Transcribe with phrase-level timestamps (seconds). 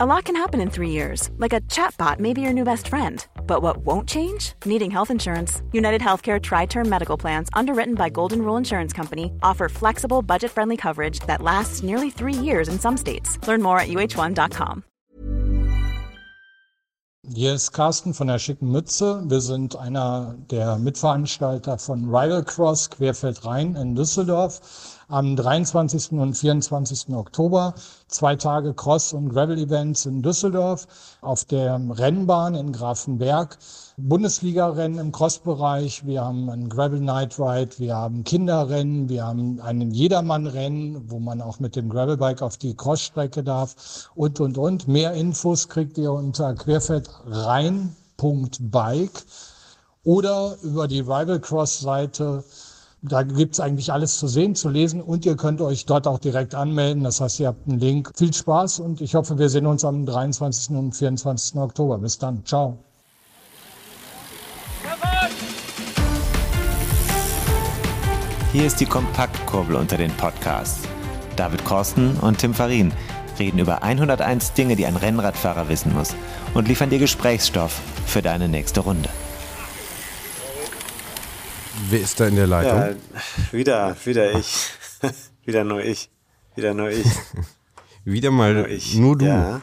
[0.00, 2.86] A lot can happen in three years, like a chatbot may be your new best
[2.86, 3.26] friend.
[3.48, 4.52] But what won't change?
[4.64, 5.60] Needing health insurance.
[5.72, 10.52] United Healthcare Tri Term Medical Plans, underwritten by Golden Rule Insurance Company, offer flexible, budget
[10.52, 13.44] friendly coverage that lasts nearly three years in some states.
[13.48, 14.84] Learn more at uh1.com.
[17.34, 19.22] Hier ist Carsten von der Schicken Mütze.
[19.26, 24.60] Wir sind einer der Mitveranstalter von Rival Cross Querfeld Rhein in Düsseldorf.
[25.08, 26.12] Am 23.
[26.12, 27.14] und 24.
[27.14, 27.74] Oktober.
[28.08, 30.86] Zwei Tage Cross- und Gravel-Events in Düsseldorf,
[31.20, 33.58] auf der Rennbahn in Grafenberg,
[33.96, 39.90] Bundesliga-Rennen im Cross-Bereich, wir haben ein Gravel Night Ride, wir haben Kinderrennen, wir haben einen
[39.90, 44.88] Jedermann-Rennen, wo man auch mit dem Gravelbike auf die Crossstrecke darf und, und, und.
[44.88, 49.24] Mehr Infos kriegt ihr unter querfeldrein.bike
[50.04, 52.44] oder über die Rival Cross Seite
[53.02, 56.54] da gibt's eigentlich alles zu sehen, zu lesen und ihr könnt euch dort auch direkt
[56.54, 57.04] anmelden.
[57.04, 58.10] Das heißt, ihr habt einen Link.
[58.16, 60.70] Viel Spaß und ich hoffe, wir sehen uns am 23.
[60.76, 61.56] und 24.
[61.56, 61.98] Oktober.
[61.98, 62.44] Bis dann.
[62.44, 62.78] Ciao.
[68.52, 70.88] Hier ist die Kompaktkurbel unter den Podcasts.
[71.36, 72.92] David Korsten und Tim Farin
[73.38, 76.16] reden über 101 Dinge, die ein Rennradfahrer wissen muss
[76.54, 79.08] und liefern dir Gesprächsstoff für deine nächste Runde.
[81.90, 82.78] Wer ist da in der Leitung?
[82.78, 84.70] Ja, wieder, wieder ich.
[85.44, 86.10] wieder nur ich.
[86.54, 87.06] Wieder nur ich.
[88.04, 88.96] wieder mal nur, ich.
[88.96, 89.26] nur du.
[89.26, 89.60] Ja.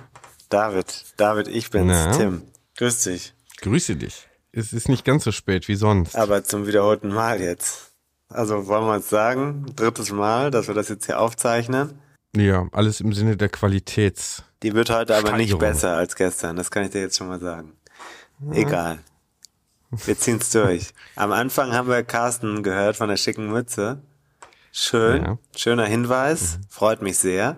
[0.49, 2.11] David, David, ich bin's, Na?
[2.11, 2.43] Tim.
[2.77, 3.33] Grüß dich.
[3.61, 4.27] Grüße dich.
[4.51, 6.15] Es ist nicht ganz so spät wie sonst.
[6.15, 7.91] Aber zum wiederholten Mal jetzt.
[8.29, 11.99] Also wollen wir uns sagen, drittes Mal, dass wir das jetzt hier aufzeichnen.
[12.35, 14.43] Ja, alles im Sinne der Qualitäts.
[14.63, 17.39] Die wird heute aber nicht besser als gestern, das kann ich dir jetzt schon mal
[17.39, 17.73] sagen.
[18.51, 18.99] Egal.
[20.05, 20.93] Wir ziehen's durch.
[21.15, 24.01] Am Anfang haben wir Carsten gehört von der schicken Mütze.
[24.71, 25.37] Schön, ja.
[25.55, 26.65] schöner Hinweis, mhm.
[26.69, 27.57] freut mich sehr.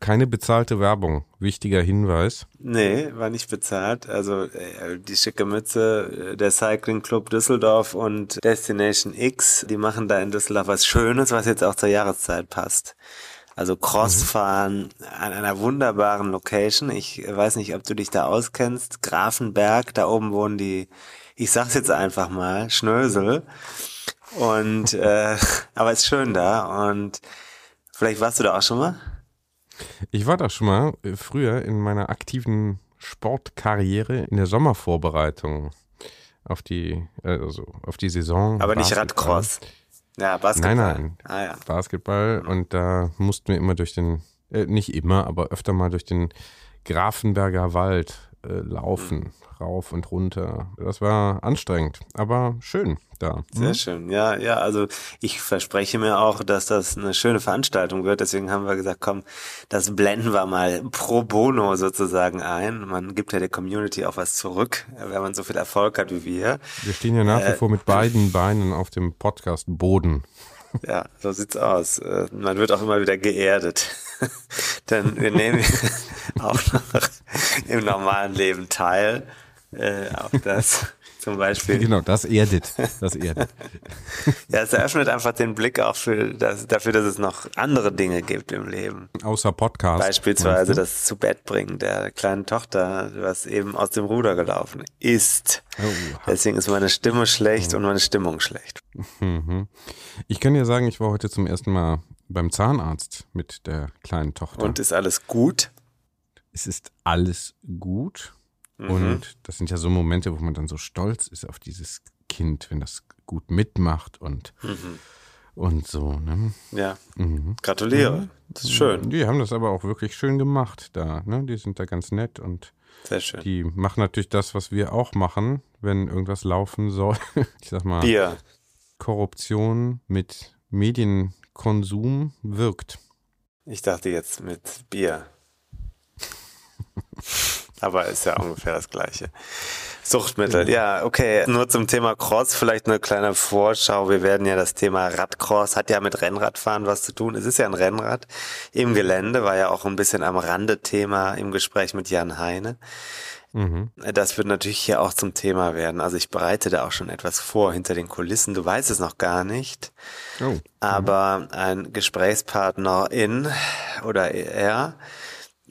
[0.00, 2.46] Keine bezahlte Werbung, wichtiger Hinweis.
[2.58, 4.08] Nee, war nicht bezahlt.
[4.08, 10.06] Also äh, die schicke Mütze, äh, der Cycling Club Düsseldorf und Destination X, die machen
[10.06, 12.96] da in Düsseldorf was Schönes, was jetzt auch zur Jahreszeit passt.
[13.56, 16.90] Also Crossfahren an einer wunderbaren Location.
[16.90, 19.00] Ich weiß nicht, ob du dich da auskennst.
[19.02, 20.88] Grafenberg, da oben wohnen die
[21.34, 23.42] ich sag's jetzt einfach mal, Schnösel.
[24.36, 25.36] Und äh,
[25.74, 27.20] aber ist schön da und
[27.92, 29.00] vielleicht warst du da auch schon mal?
[30.10, 35.70] Ich war da schon mal äh, früher in meiner aktiven Sportkarriere in der Sommervorbereitung
[36.44, 38.60] auf die also auf die Saison.
[38.60, 39.60] Aber nicht Radcross.
[40.16, 40.74] Ja, Basketball.
[40.76, 41.18] Nein, nein.
[41.24, 41.56] Ah, ja.
[41.66, 46.04] Basketball und da mussten wir immer durch den äh, nicht immer, aber öfter mal durch
[46.04, 46.28] den
[46.84, 50.68] Grafenberger Wald äh, laufen rauf und runter.
[50.76, 53.44] Das war anstrengend, aber schön da.
[53.52, 53.74] Sehr mhm.
[53.74, 54.10] schön.
[54.10, 54.86] Ja, ja, also
[55.20, 58.20] ich verspreche mir auch, dass das eine schöne Veranstaltung wird.
[58.20, 59.22] Deswegen haben wir gesagt, komm,
[59.68, 62.80] das blenden wir mal pro bono sozusagen ein.
[62.80, 66.24] Man gibt ja der Community auch was zurück, wenn man so viel Erfolg hat wie
[66.24, 66.58] wir.
[66.82, 70.24] Wir stehen ja nach wie äh, vor mit beiden Beinen auf dem Podcast Boden.
[70.82, 71.98] Ja, so sieht's aus.
[71.98, 73.94] Äh, man wird auch immer wieder geerdet.
[74.90, 75.64] Denn wir nehmen
[76.40, 76.82] auch noch
[77.68, 79.26] im normalen Leben teil
[79.72, 80.86] äh, auch das
[81.24, 81.78] zum Beispiel.
[81.78, 82.74] Genau, das erdet.
[83.00, 83.48] Das erdet.
[84.48, 88.20] ja, es eröffnet einfach den Blick auch für das, dafür, dass es noch andere Dinge
[88.20, 89.08] gibt im Leben.
[89.22, 90.06] Außer Podcast.
[90.06, 95.64] Beispielsweise das zu Bett bringen der kleinen Tochter, was eben aus dem Ruder gelaufen ist.
[95.78, 97.78] Oh, Deswegen ist meine Stimme schlecht mhm.
[97.78, 98.80] und meine Stimmung schlecht.
[99.20, 99.68] Mhm.
[100.28, 104.34] Ich kann dir sagen, ich war heute zum ersten Mal beim Zahnarzt mit der kleinen
[104.34, 104.62] Tochter.
[104.62, 105.70] Und ist alles gut?
[106.52, 108.34] Es ist alles gut.
[108.78, 108.90] Mhm.
[108.90, 112.70] Und das sind ja so Momente, wo man dann so stolz ist auf dieses Kind,
[112.70, 114.98] wenn das gut mitmacht und, mhm.
[115.54, 116.18] und so.
[116.18, 116.52] Ne?
[116.72, 116.96] Ja.
[117.16, 117.56] Mhm.
[117.62, 118.28] Gratuliere.
[118.48, 119.10] Das ist schön.
[119.10, 121.22] Die haben das aber auch wirklich schön gemacht da.
[121.26, 121.44] Ne?
[121.44, 122.72] Die sind da ganz nett und
[123.04, 123.40] Sehr schön.
[123.40, 127.16] die machen natürlich das, was wir auch machen, wenn irgendwas laufen soll.
[127.62, 128.36] Ich sag mal, Bier.
[128.98, 132.98] Korruption mit Medienkonsum wirkt.
[133.64, 135.26] Ich dachte jetzt mit Bier.
[137.84, 139.26] Aber ist ja ungefähr das Gleiche.
[140.02, 141.44] Suchtmittel, ja, okay.
[141.46, 144.10] Nur zum Thema Cross vielleicht eine kleine Vorschau.
[144.10, 147.34] Wir werden ja das Thema Radcross, hat ja mit Rennradfahren was zu tun.
[147.34, 148.26] Es ist ja ein Rennrad
[148.72, 152.76] im Gelände, war ja auch ein bisschen am Rande Thema im Gespräch mit Jan Heine.
[153.54, 153.90] Mhm.
[153.96, 156.00] Das wird natürlich hier auch zum Thema werden.
[156.00, 158.52] Also ich bereite da auch schon etwas vor hinter den Kulissen.
[158.52, 159.92] Du weißt es noch gar nicht.
[160.40, 160.58] Oh.
[160.80, 163.48] Aber ein Gesprächspartner in
[164.04, 164.96] oder er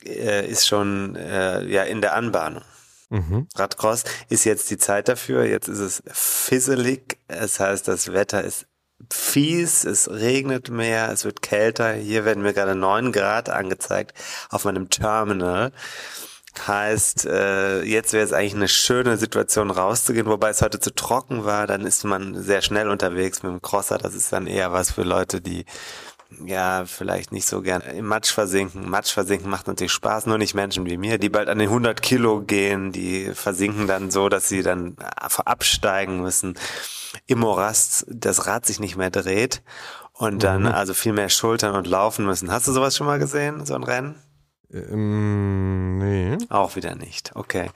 [0.05, 2.63] äh, ist schon äh, ja in der Anbahnung.
[3.09, 3.47] Mhm.
[3.55, 5.45] Radcross ist jetzt die Zeit dafür.
[5.45, 7.19] Jetzt ist es fisselig.
[7.27, 8.65] Es heißt, das Wetter ist
[9.11, 11.93] fies, es regnet mehr, es wird kälter.
[11.93, 14.13] Hier werden mir gerade neun Grad angezeigt
[14.49, 15.71] auf meinem Terminal.
[16.67, 21.45] Heißt, äh, jetzt wäre es eigentlich eine schöne Situation rauszugehen, wobei es heute zu trocken
[21.45, 23.97] war, dann ist man sehr schnell unterwegs mit dem Crosser.
[23.97, 25.65] Das ist dann eher was für Leute, die
[26.45, 28.89] ja, vielleicht nicht so gern im Matsch versinken.
[28.89, 32.01] Matsch versinken macht natürlich Spaß, nur nicht Menschen wie mir, die bald an den 100
[32.01, 36.55] Kilo gehen, die versinken dann so, dass sie dann absteigen müssen.
[37.27, 39.61] Im Morast das Rad sich nicht mehr dreht
[40.13, 40.67] und dann mhm.
[40.67, 42.51] also viel mehr schultern und laufen müssen.
[42.51, 44.15] Hast du sowas schon mal gesehen, so ein Rennen?
[44.71, 46.37] Ähm, nee.
[46.49, 47.31] Auch wieder nicht.
[47.35, 47.69] Okay.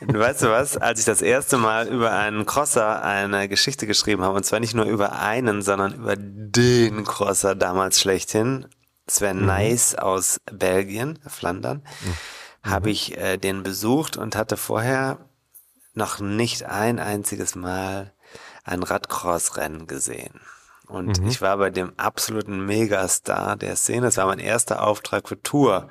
[0.00, 0.76] Weißt du was?
[0.76, 4.74] Als ich das erste Mal über einen Crosser eine Geschichte geschrieben habe, und zwar nicht
[4.74, 8.66] nur über einen, sondern über den Crosser damals schlechthin,
[9.08, 9.46] Sven mhm.
[9.46, 12.70] Nice aus Belgien, Flandern, mhm.
[12.70, 15.18] habe ich äh, den besucht und hatte vorher
[15.94, 18.12] noch nicht ein einziges Mal
[18.64, 20.40] ein Radcross-Rennen gesehen.
[20.86, 21.28] Und mhm.
[21.28, 24.06] ich war bei dem absoluten Megastar der Szene.
[24.06, 25.88] Es war mein erster Auftrag für Tour.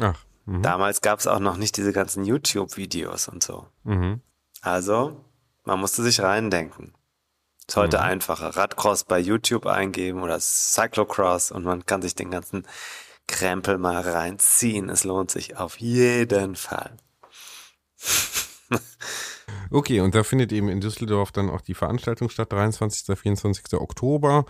[0.00, 0.14] Ach.
[0.44, 0.62] Mhm.
[0.62, 3.66] Damals gab es auch noch nicht diese ganzen YouTube-Videos und so.
[3.84, 4.20] Mhm.
[4.62, 5.24] Also,
[5.64, 6.94] man musste sich reindenken.
[7.66, 8.04] Ist heute mhm.
[8.04, 8.56] einfacher.
[8.56, 12.66] Radcross bei YouTube eingeben oder Cyclocross und man kann sich den ganzen
[13.26, 14.88] Krempel mal reinziehen.
[14.88, 16.96] Es lohnt sich auf jeden Fall.
[19.70, 23.16] Okay, und da findet eben in Düsseldorf dann auch die Veranstaltung statt, 23.
[23.16, 23.74] 24.
[23.74, 24.44] Oktober.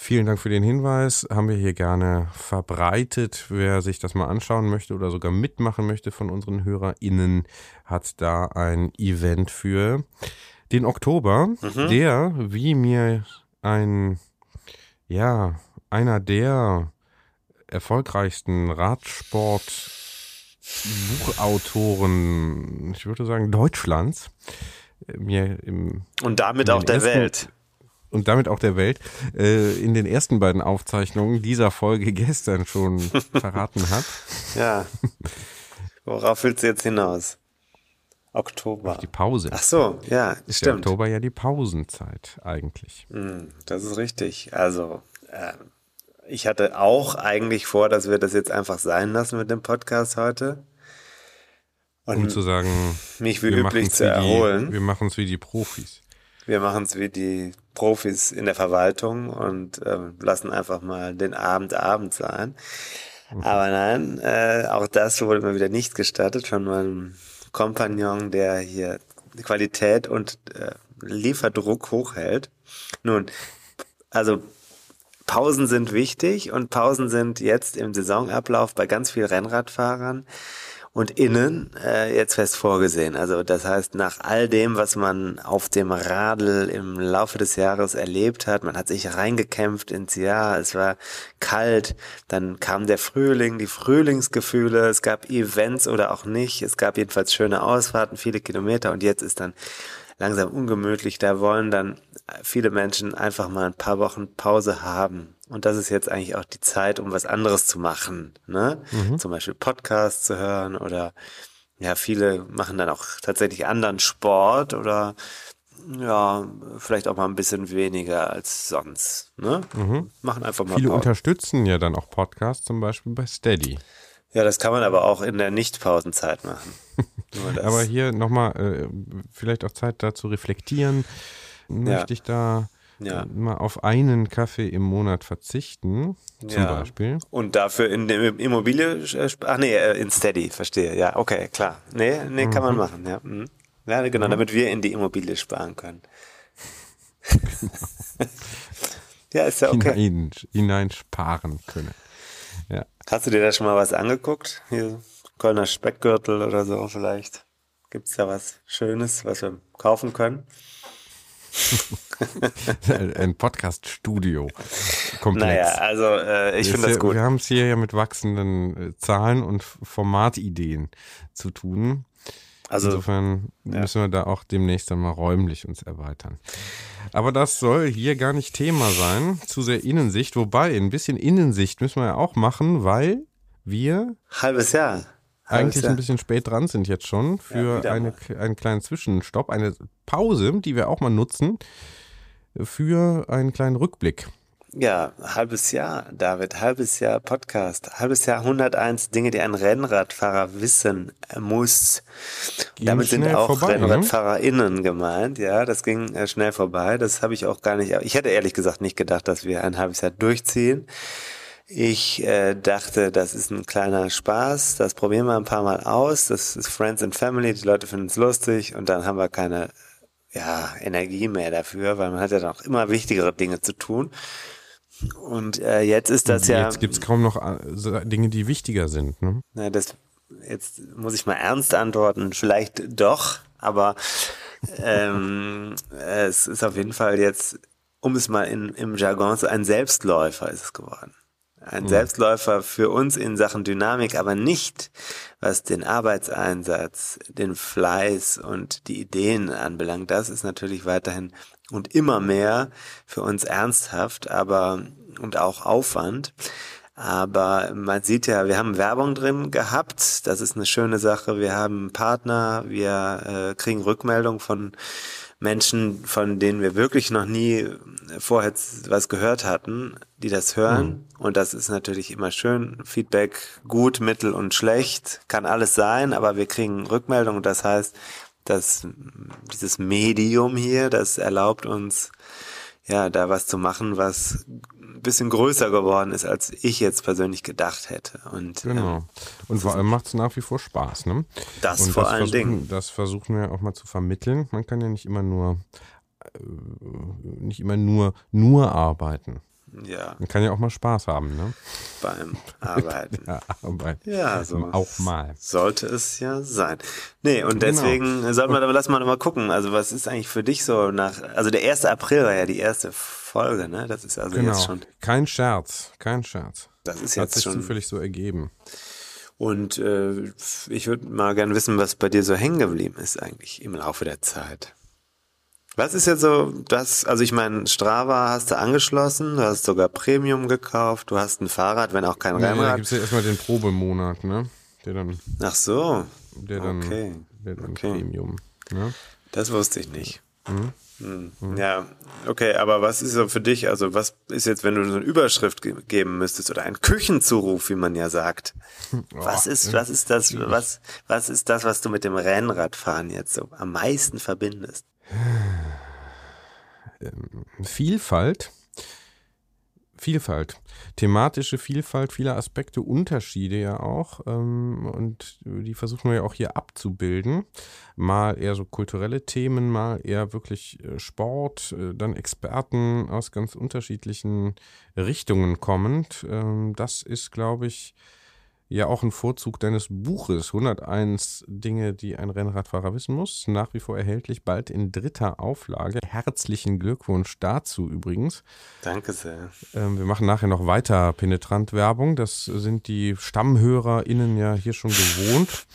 [0.00, 1.26] Vielen Dank für den Hinweis.
[1.28, 3.46] Haben wir hier gerne verbreitet.
[3.48, 7.42] Wer sich das mal anschauen möchte oder sogar mitmachen möchte von unseren HörerInnen,
[7.84, 10.04] hat da ein Event für
[10.70, 11.88] den Oktober, mhm.
[11.88, 13.24] der, wie mir
[13.60, 14.20] ein,
[15.08, 15.56] ja,
[15.90, 16.92] einer der
[17.66, 19.90] erfolgreichsten Radsport
[21.18, 24.30] Buchautoren, ich würde sagen Deutschlands,
[25.16, 27.48] mir im und damit auch der ersten, Welt
[28.10, 29.00] und damit auch der Welt
[29.36, 32.98] äh, in den ersten beiden Aufzeichnungen dieser Folge gestern schon
[33.32, 34.04] verraten hat.
[34.54, 34.86] Ja.
[36.04, 37.38] Worauf willst du jetzt hinaus?
[38.32, 38.92] Oktober.
[38.92, 39.50] Auf die Pause.
[39.52, 40.86] Ach so, ja, ist stimmt.
[40.86, 43.06] Oktober ja die Pausenzeit eigentlich.
[43.10, 44.54] Hm, das ist richtig.
[44.54, 45.52] Also, äh,
[46.28, 50.16] ich hatte auch eigentlich vor, dass wir das jetzt einfach sein lassen mit dem Podcast
[50.16, 50.62] heute.
[52.04, 52.70] Und um zu sagen,
[53.18, 54.68] mich wie üblich zu erholen.
[54.68, 56.00] Die, wir machen es wie die Profis.
[56.46, 61.32] Wir machen es wie die Profis in der Verwaltung und äh, lassen einfach mal den
[61.32, 62.56] Abend Abend sein.
[63.30, 63.42] Mhm.
[63.42, 67.14] Aber nein, äh, auch das wurde mir wieder nicht gestattet von meinem
[67.52, 68.98] Kompagnon, der hier
[69.44, 72.50] Qualität und äh, Lieferdruck hochhält.
[73.04, 73.26] Nun,
[74.10, 74.42] also
[75.26, 80.26] Pausen sind wichtig und Pausen sind jetzt im Saisonablauf bei ganz vielen Rennradfahrern
[80.92, 83.16] und innen äh, jetzt fest vorgesehen.
[83.16, 87.94] Also das heißt, nach all dem, was man auf dem Radl im Laufe des Jahres
[87.94, 90.96] erlebt hat, man hat sich reingekämpft ins Jahr, es war
[91.40, 91.96] kalt,
[92.28, 97.32] dann kam der Frühling, die Frühlingsgefühle, es gab Events oder auch nicht, es gab jedenfalls
[97.32, 99.54] schöne Ausfahrten, viele Kilometer und jetzt ist dann
[100.18, 101.18] langsam ungemütlich.
[101.18, 101.96] Da wollen dann
[102.42, 105.34] viele Menschen einfach mal ein paar Wochen Pause haben.
[105.48, 108.34] Und das ist jetzt eigentlich auch die Zeit, um was anderes zu machen.
[108.46, 108.82] Ne?
[108.92, 109.18] Mhm.
[109.18, 111.14] Zum Beispiel Podcasts zu hören oder
[111.78, 115.14] ja, viele machen dann auch tatsächlich anderen Sport oder
[115.98, 116.46] ja,
[116.78, 119.32] vielleicht auch mal ein bisschen weniger als sonst.
[119.36, 119.60] Ne?
[119.74, 120.10] Mhm.
[120.22, 120.74] Machen einfach mal.
[120.74, 120.96] Viele Pause.
[120.96, 123.78] unterstützen ja dann auch Podcasts, zum Beispiel bei Steady.
[124.32, 126.74] Ja, das kann man aber auch in der Nicht-Pausenzeit machen.
[127.62, 128.88] aber hier nochmal, äh,
[129.32, 131.04] vielleicht auch Zeit da zu reflektieren.
[131.68, 133.24] Möchte ich da ja.
[133.26, 136.72] mal auf einen Kaffee im Monat verzichten, zum ja.
[136.72, 137.18] Beispiel.
[137.30, 139.04] Und dafür in der Immobilie,
[139.44, 140.96] ach nee, äh, in Steady, verstehe.
[140.96, 141.80] Ja, okay, klar.
[141.92, 142.68] Nee, nee, kann mhm.
[142.68, 143.20] man machen, ja.
[143.22, 143.46] Mhm.
[143.86, 144.32] Ja, genau, mhm.
[144.32, 146.02] damit wir in die Immobilie sparen können.
[147.22, 147.72] Genau.
[149.32, 149.94] ja, ist ja okay.
[149.94, 151.94] Hinein, hineinsparen können.
[152.68, 152.84] Ja.
[153.10, 154.62] Hast du dir da schon mal was angeguckt?
[154.68, 155.00] Hier,
[155.38, 157.46] Kölner Speckgürtel oder so vielleicht?
[157.90, 160.46] Gibt es da was Schönes, was wir kaufen können?
[163.16, 164.48] Ein Podcast-Studio.
[165.24, 167.14] Naja, also äh, ich finde das gut.
[167.14, 170.88] Wir haben es hier ja mit wachsenden äh, Zahlen und Formatideen
[171.32, 172.04] zu tun.
[172.68, 173.80] Also, Insofern ja.
[173.80, 176.38] müssen wir da auch demnächst einmal räumlich uns erweitern.
[177.12, 180.36] Aber das soll hier gar nicht Thema sein, zu sehr Innensicht.
[180.36, 183.24] Wobei, ein bisschen Innensicht müssen wir ja auch machen, weil
[183.64, 184.16] wir.
[184.30, 185.06] Halbes Jahr.
[185.48, 189.74] Eigentlich ein bisschen spät dran sind jetzt schon für ja, eine, einen kleinen Zwischenstopp, eine
[190.06, 191.58] Pause, die wir auch mal nutzen
[192.56, 194.28] für einen kleinen Rückblick.
[194.74, 201.12] Ja, halbes Jahr, David, halbes Jahr Podcast, halbes Jahr 101 Dinge, die ein Rennradfahrer wissen
[201.38, 202.02] muss.
[202.74, 203.88] Gehen Damit sind auch vorbei, ne?
[203.88, 206.98] RennradfahrerInnen gemeint, ja, das ging äh, schnell vorbei.
[206.98, 209.78] Das habe ich auch gar nicht, ich hätte ehrlich gesagt nicht gedacht, dass wir ein
[209.78, 210.86] halbes Jahr durchziehen.
[211.70, 216.28] Ich äh, dachte, das ist ein kleiner Spaß, das probieren wir ein paar Mal aus.
[216.28, 219.68] Das ist Friends and Family, die Leute finden es lustig und dann haben wir keine
[220.32, 224.10] ja, Energie mehr dafür, weil man hat ja noch immer wichtigere Dinge zu tun.
[225.20, 226.64] Und äh, jetzt ist das ja.
[226.64, 229.20] Jetzt gibt's kaum noch äh, Dinge, die wichtiger sind.
[229.20, 229.42] Ne?
[229.52, 229.94] Na, das,
[230.48, 232.32] jetzt muss ich mal ernst antworten.
[232.32, 233.94] Vielleicht doch, aber
[234.78, 237.60] ähm, es ist auf jeden Fall jetzt,
[238.00, 241.12] um es mal in, im Jargon zu, ein Selbstläufer ist es geworden.
[241.60, 244.90] Ein Selbstläufer für uns in Sachen Dynamik, aber nicht,
[245.40, 250.10] was den Arbeitseinsatz, den Fleiß und die Ideen anbelangt.
[250.10, 251.32] Das ist natürlich weiterhin
[251.70, 252.70] und immer mehr
[253.06, 254.82] für uns ernsthaft, aber
[255.20, 256.32] und auch Aufwand.
[256.94, 260.26] Aber man sieht ja, wir haben Werbung drin gehabt.
[260.26, 261.38] Das ist eine schöne Sache.
[261.38, 262.64] Wir haben Partner.
[262.66, 264.72] Wir äh, kriegen Rückmeldung von
[265.40, 267.68] Menschen, von denen wir wirklich noch nie
[268.18, 268.52] vorher
[268.88, 271.06] was gehört hatten, die das hören.
[271.18, 272.78] Und das ist natürlich immer schön.
[272.84, 275.20] Feedback gut, mittel und schlecht.
[275.28, 277.42] Kann alles sein, aber wir kriegen Rückmeldung.
[277.42, 277.94] Das heißt,
[278.44, 278.86] dass
[279.52, 282.10] dieses Medium hier, das erlaubt uns,
[282.86, 284.46] ja, da was zu machen, was
[285.02, 288.20] bisschen größer geworden ist, als ich jetzt persönlich gedacht hätte.
[288.32, 288.96] Und Genau.
[288.98, 289.04] ähm,
[289.48, 291.06] Und vor allem macht es nach wie vor Spaß.
[291.06, 291.24] Ne?
[291.60, 292.68] Das Und vor allen versuchen, Dingen.
[292.68, 294.48] Das versuchen wir auch mal zu vermitteln.
[294.52, 295.58] Man kann ja nicht immer nur
[296.24, 296.38] äh,
[297.40, 299.40] nicht immer nur nur arbeiten.
[299.84, 301.52] Ja, Man kann ja auch mal Spaß haben, ne?
[302.02, 303.18] beim Arbeiten.
[303.26, 304.10] Ja, arbeiten.
[304.10, 304.56] Ja, so.
[304.72, 305.34] Auch mal.
[305.38, 306.78] Sollte es ja sein.
[307.22, 307.66] Nee, und Genau.
[307.66, 309.50] deswegen sollten wir aber lass mal mal gucken.
[309.50, 311.84] Also was ist eigentlich für dich so nach, also der 1.
[311.84, 313.86] April war ja die erste Folge, ne?
[313.88, 314.52] Das ist also Genau.
[314.52, 316.68] jetzt schon, Kein Scherz, kein Scherz.
[316.84, 317.54] das ist Hat jetzt sich schon.
[317.54, 318.50] zufällig so ergeben.
[319.36, 320.32] Und äh,
[320.68, 324.04] ich würde mal gerne wissen, was bei dir so hängen geblieben ist eigentlich im Laufe
[324.04, 324.74] der Zeit.
[325.78, 329.88] Was ist jetzt so das, also ich meine, Strava hast du angeschlossen, du hast sogar
[329.88, 332.74] Premium gekauft, du hast ein Fahrrad, wenn auch kein Ja, da Rennrad.
[332.76, 334.50] gibt es ja erstmal den Probemonat, ne?
[334.84, 336.04] Der dann, Ach so,
[336.34, 337.14] der dann, Okay.
[337.44, 337.92] der dann Okay.
[337.92, 338.34] Premium.
[338.72, 338.92] Ne?
[339.30, 340.20] Das wusste ich nicht.
[340.46, 340.72] Hm.
[341.56, 341.86] Ja,
[342.26, 345.04] okay, aber was ist so für dich, also was ist jetzt, wenn du so eine
[345.04, 348.54] Überschrift ge geben müsstest oder einen Küchenzuruf, wie man ja sagt?
[349.14, 353.34] Was ist, was ist das, was, was ist das, was du mit dem Rennradfahren jetzt
[353.34, 354.84] so am meisten verbindest?
[357.62, 358.52] Vielfalt.
[360.00, 360.60] Vielfalt.
[360.94, 364.20] Thematische Vielfalt, viele Aspekte, Unterschiede ja auch.
[364.26, 367.44] Ähm, und die versuchen wir ja auch hier abzubilden.
[367.96, 373.56] Mal eher so kulturelle Themen, mal eher wirklich äh, Sport, äh, dann Experten aus ganz
[373.56, 374.54] unterschiedlichen
[374.96, 376.24] Richtungen kommend.
[376.30, 377.94] Ähm, das ist, glaube ich,
[378.68, 383.48] ja auch ein Vorzug deines Buches 101 Dinge, die ein Rennradfahrer wissen muss.
[383.48, 386.00] Nach wie vor erhältlich, bald in dritter Auflage.
[386.06, 388.44] Herzlichen Glückwunsch dazu übrigens.
[388.82, 389.50] Danke sehr.
[389.74, 392.14] Ähm, wir machen nachher noch weiter penetrant Werbung.
[392.14, 395.66] Das sind die StammhörerInnen ja hier schon gewohnt.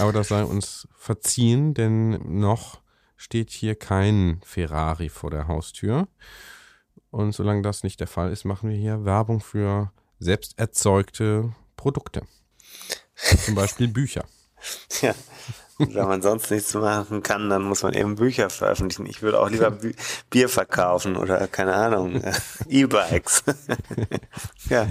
[0.00, 2.80] Aber das sei uns verziehen, denn noch
[3.16, 6.08] steht hier kein Ferrari vor der Haustür.
[7.10, 12.22] Und solange das nicht der Fall ist, machen wir hier Werbung für selbst erzeugte Produkte.
[13.44, 14.24] Zum Beispiel Bücher.
[15.00, 15.14] Ja.
[15.78, 19.06] Wenn man sonst nichts machen kann, dann muss man eben Bücher veröffentlichen.
[19.06, 19.92] Ich würde auch lieber Bü
[20.30, 22.22] Bier verkaufen oder keine Ahnung,
[22.68, 23.42] E-Bikes.
[24.68, 24.86] ja.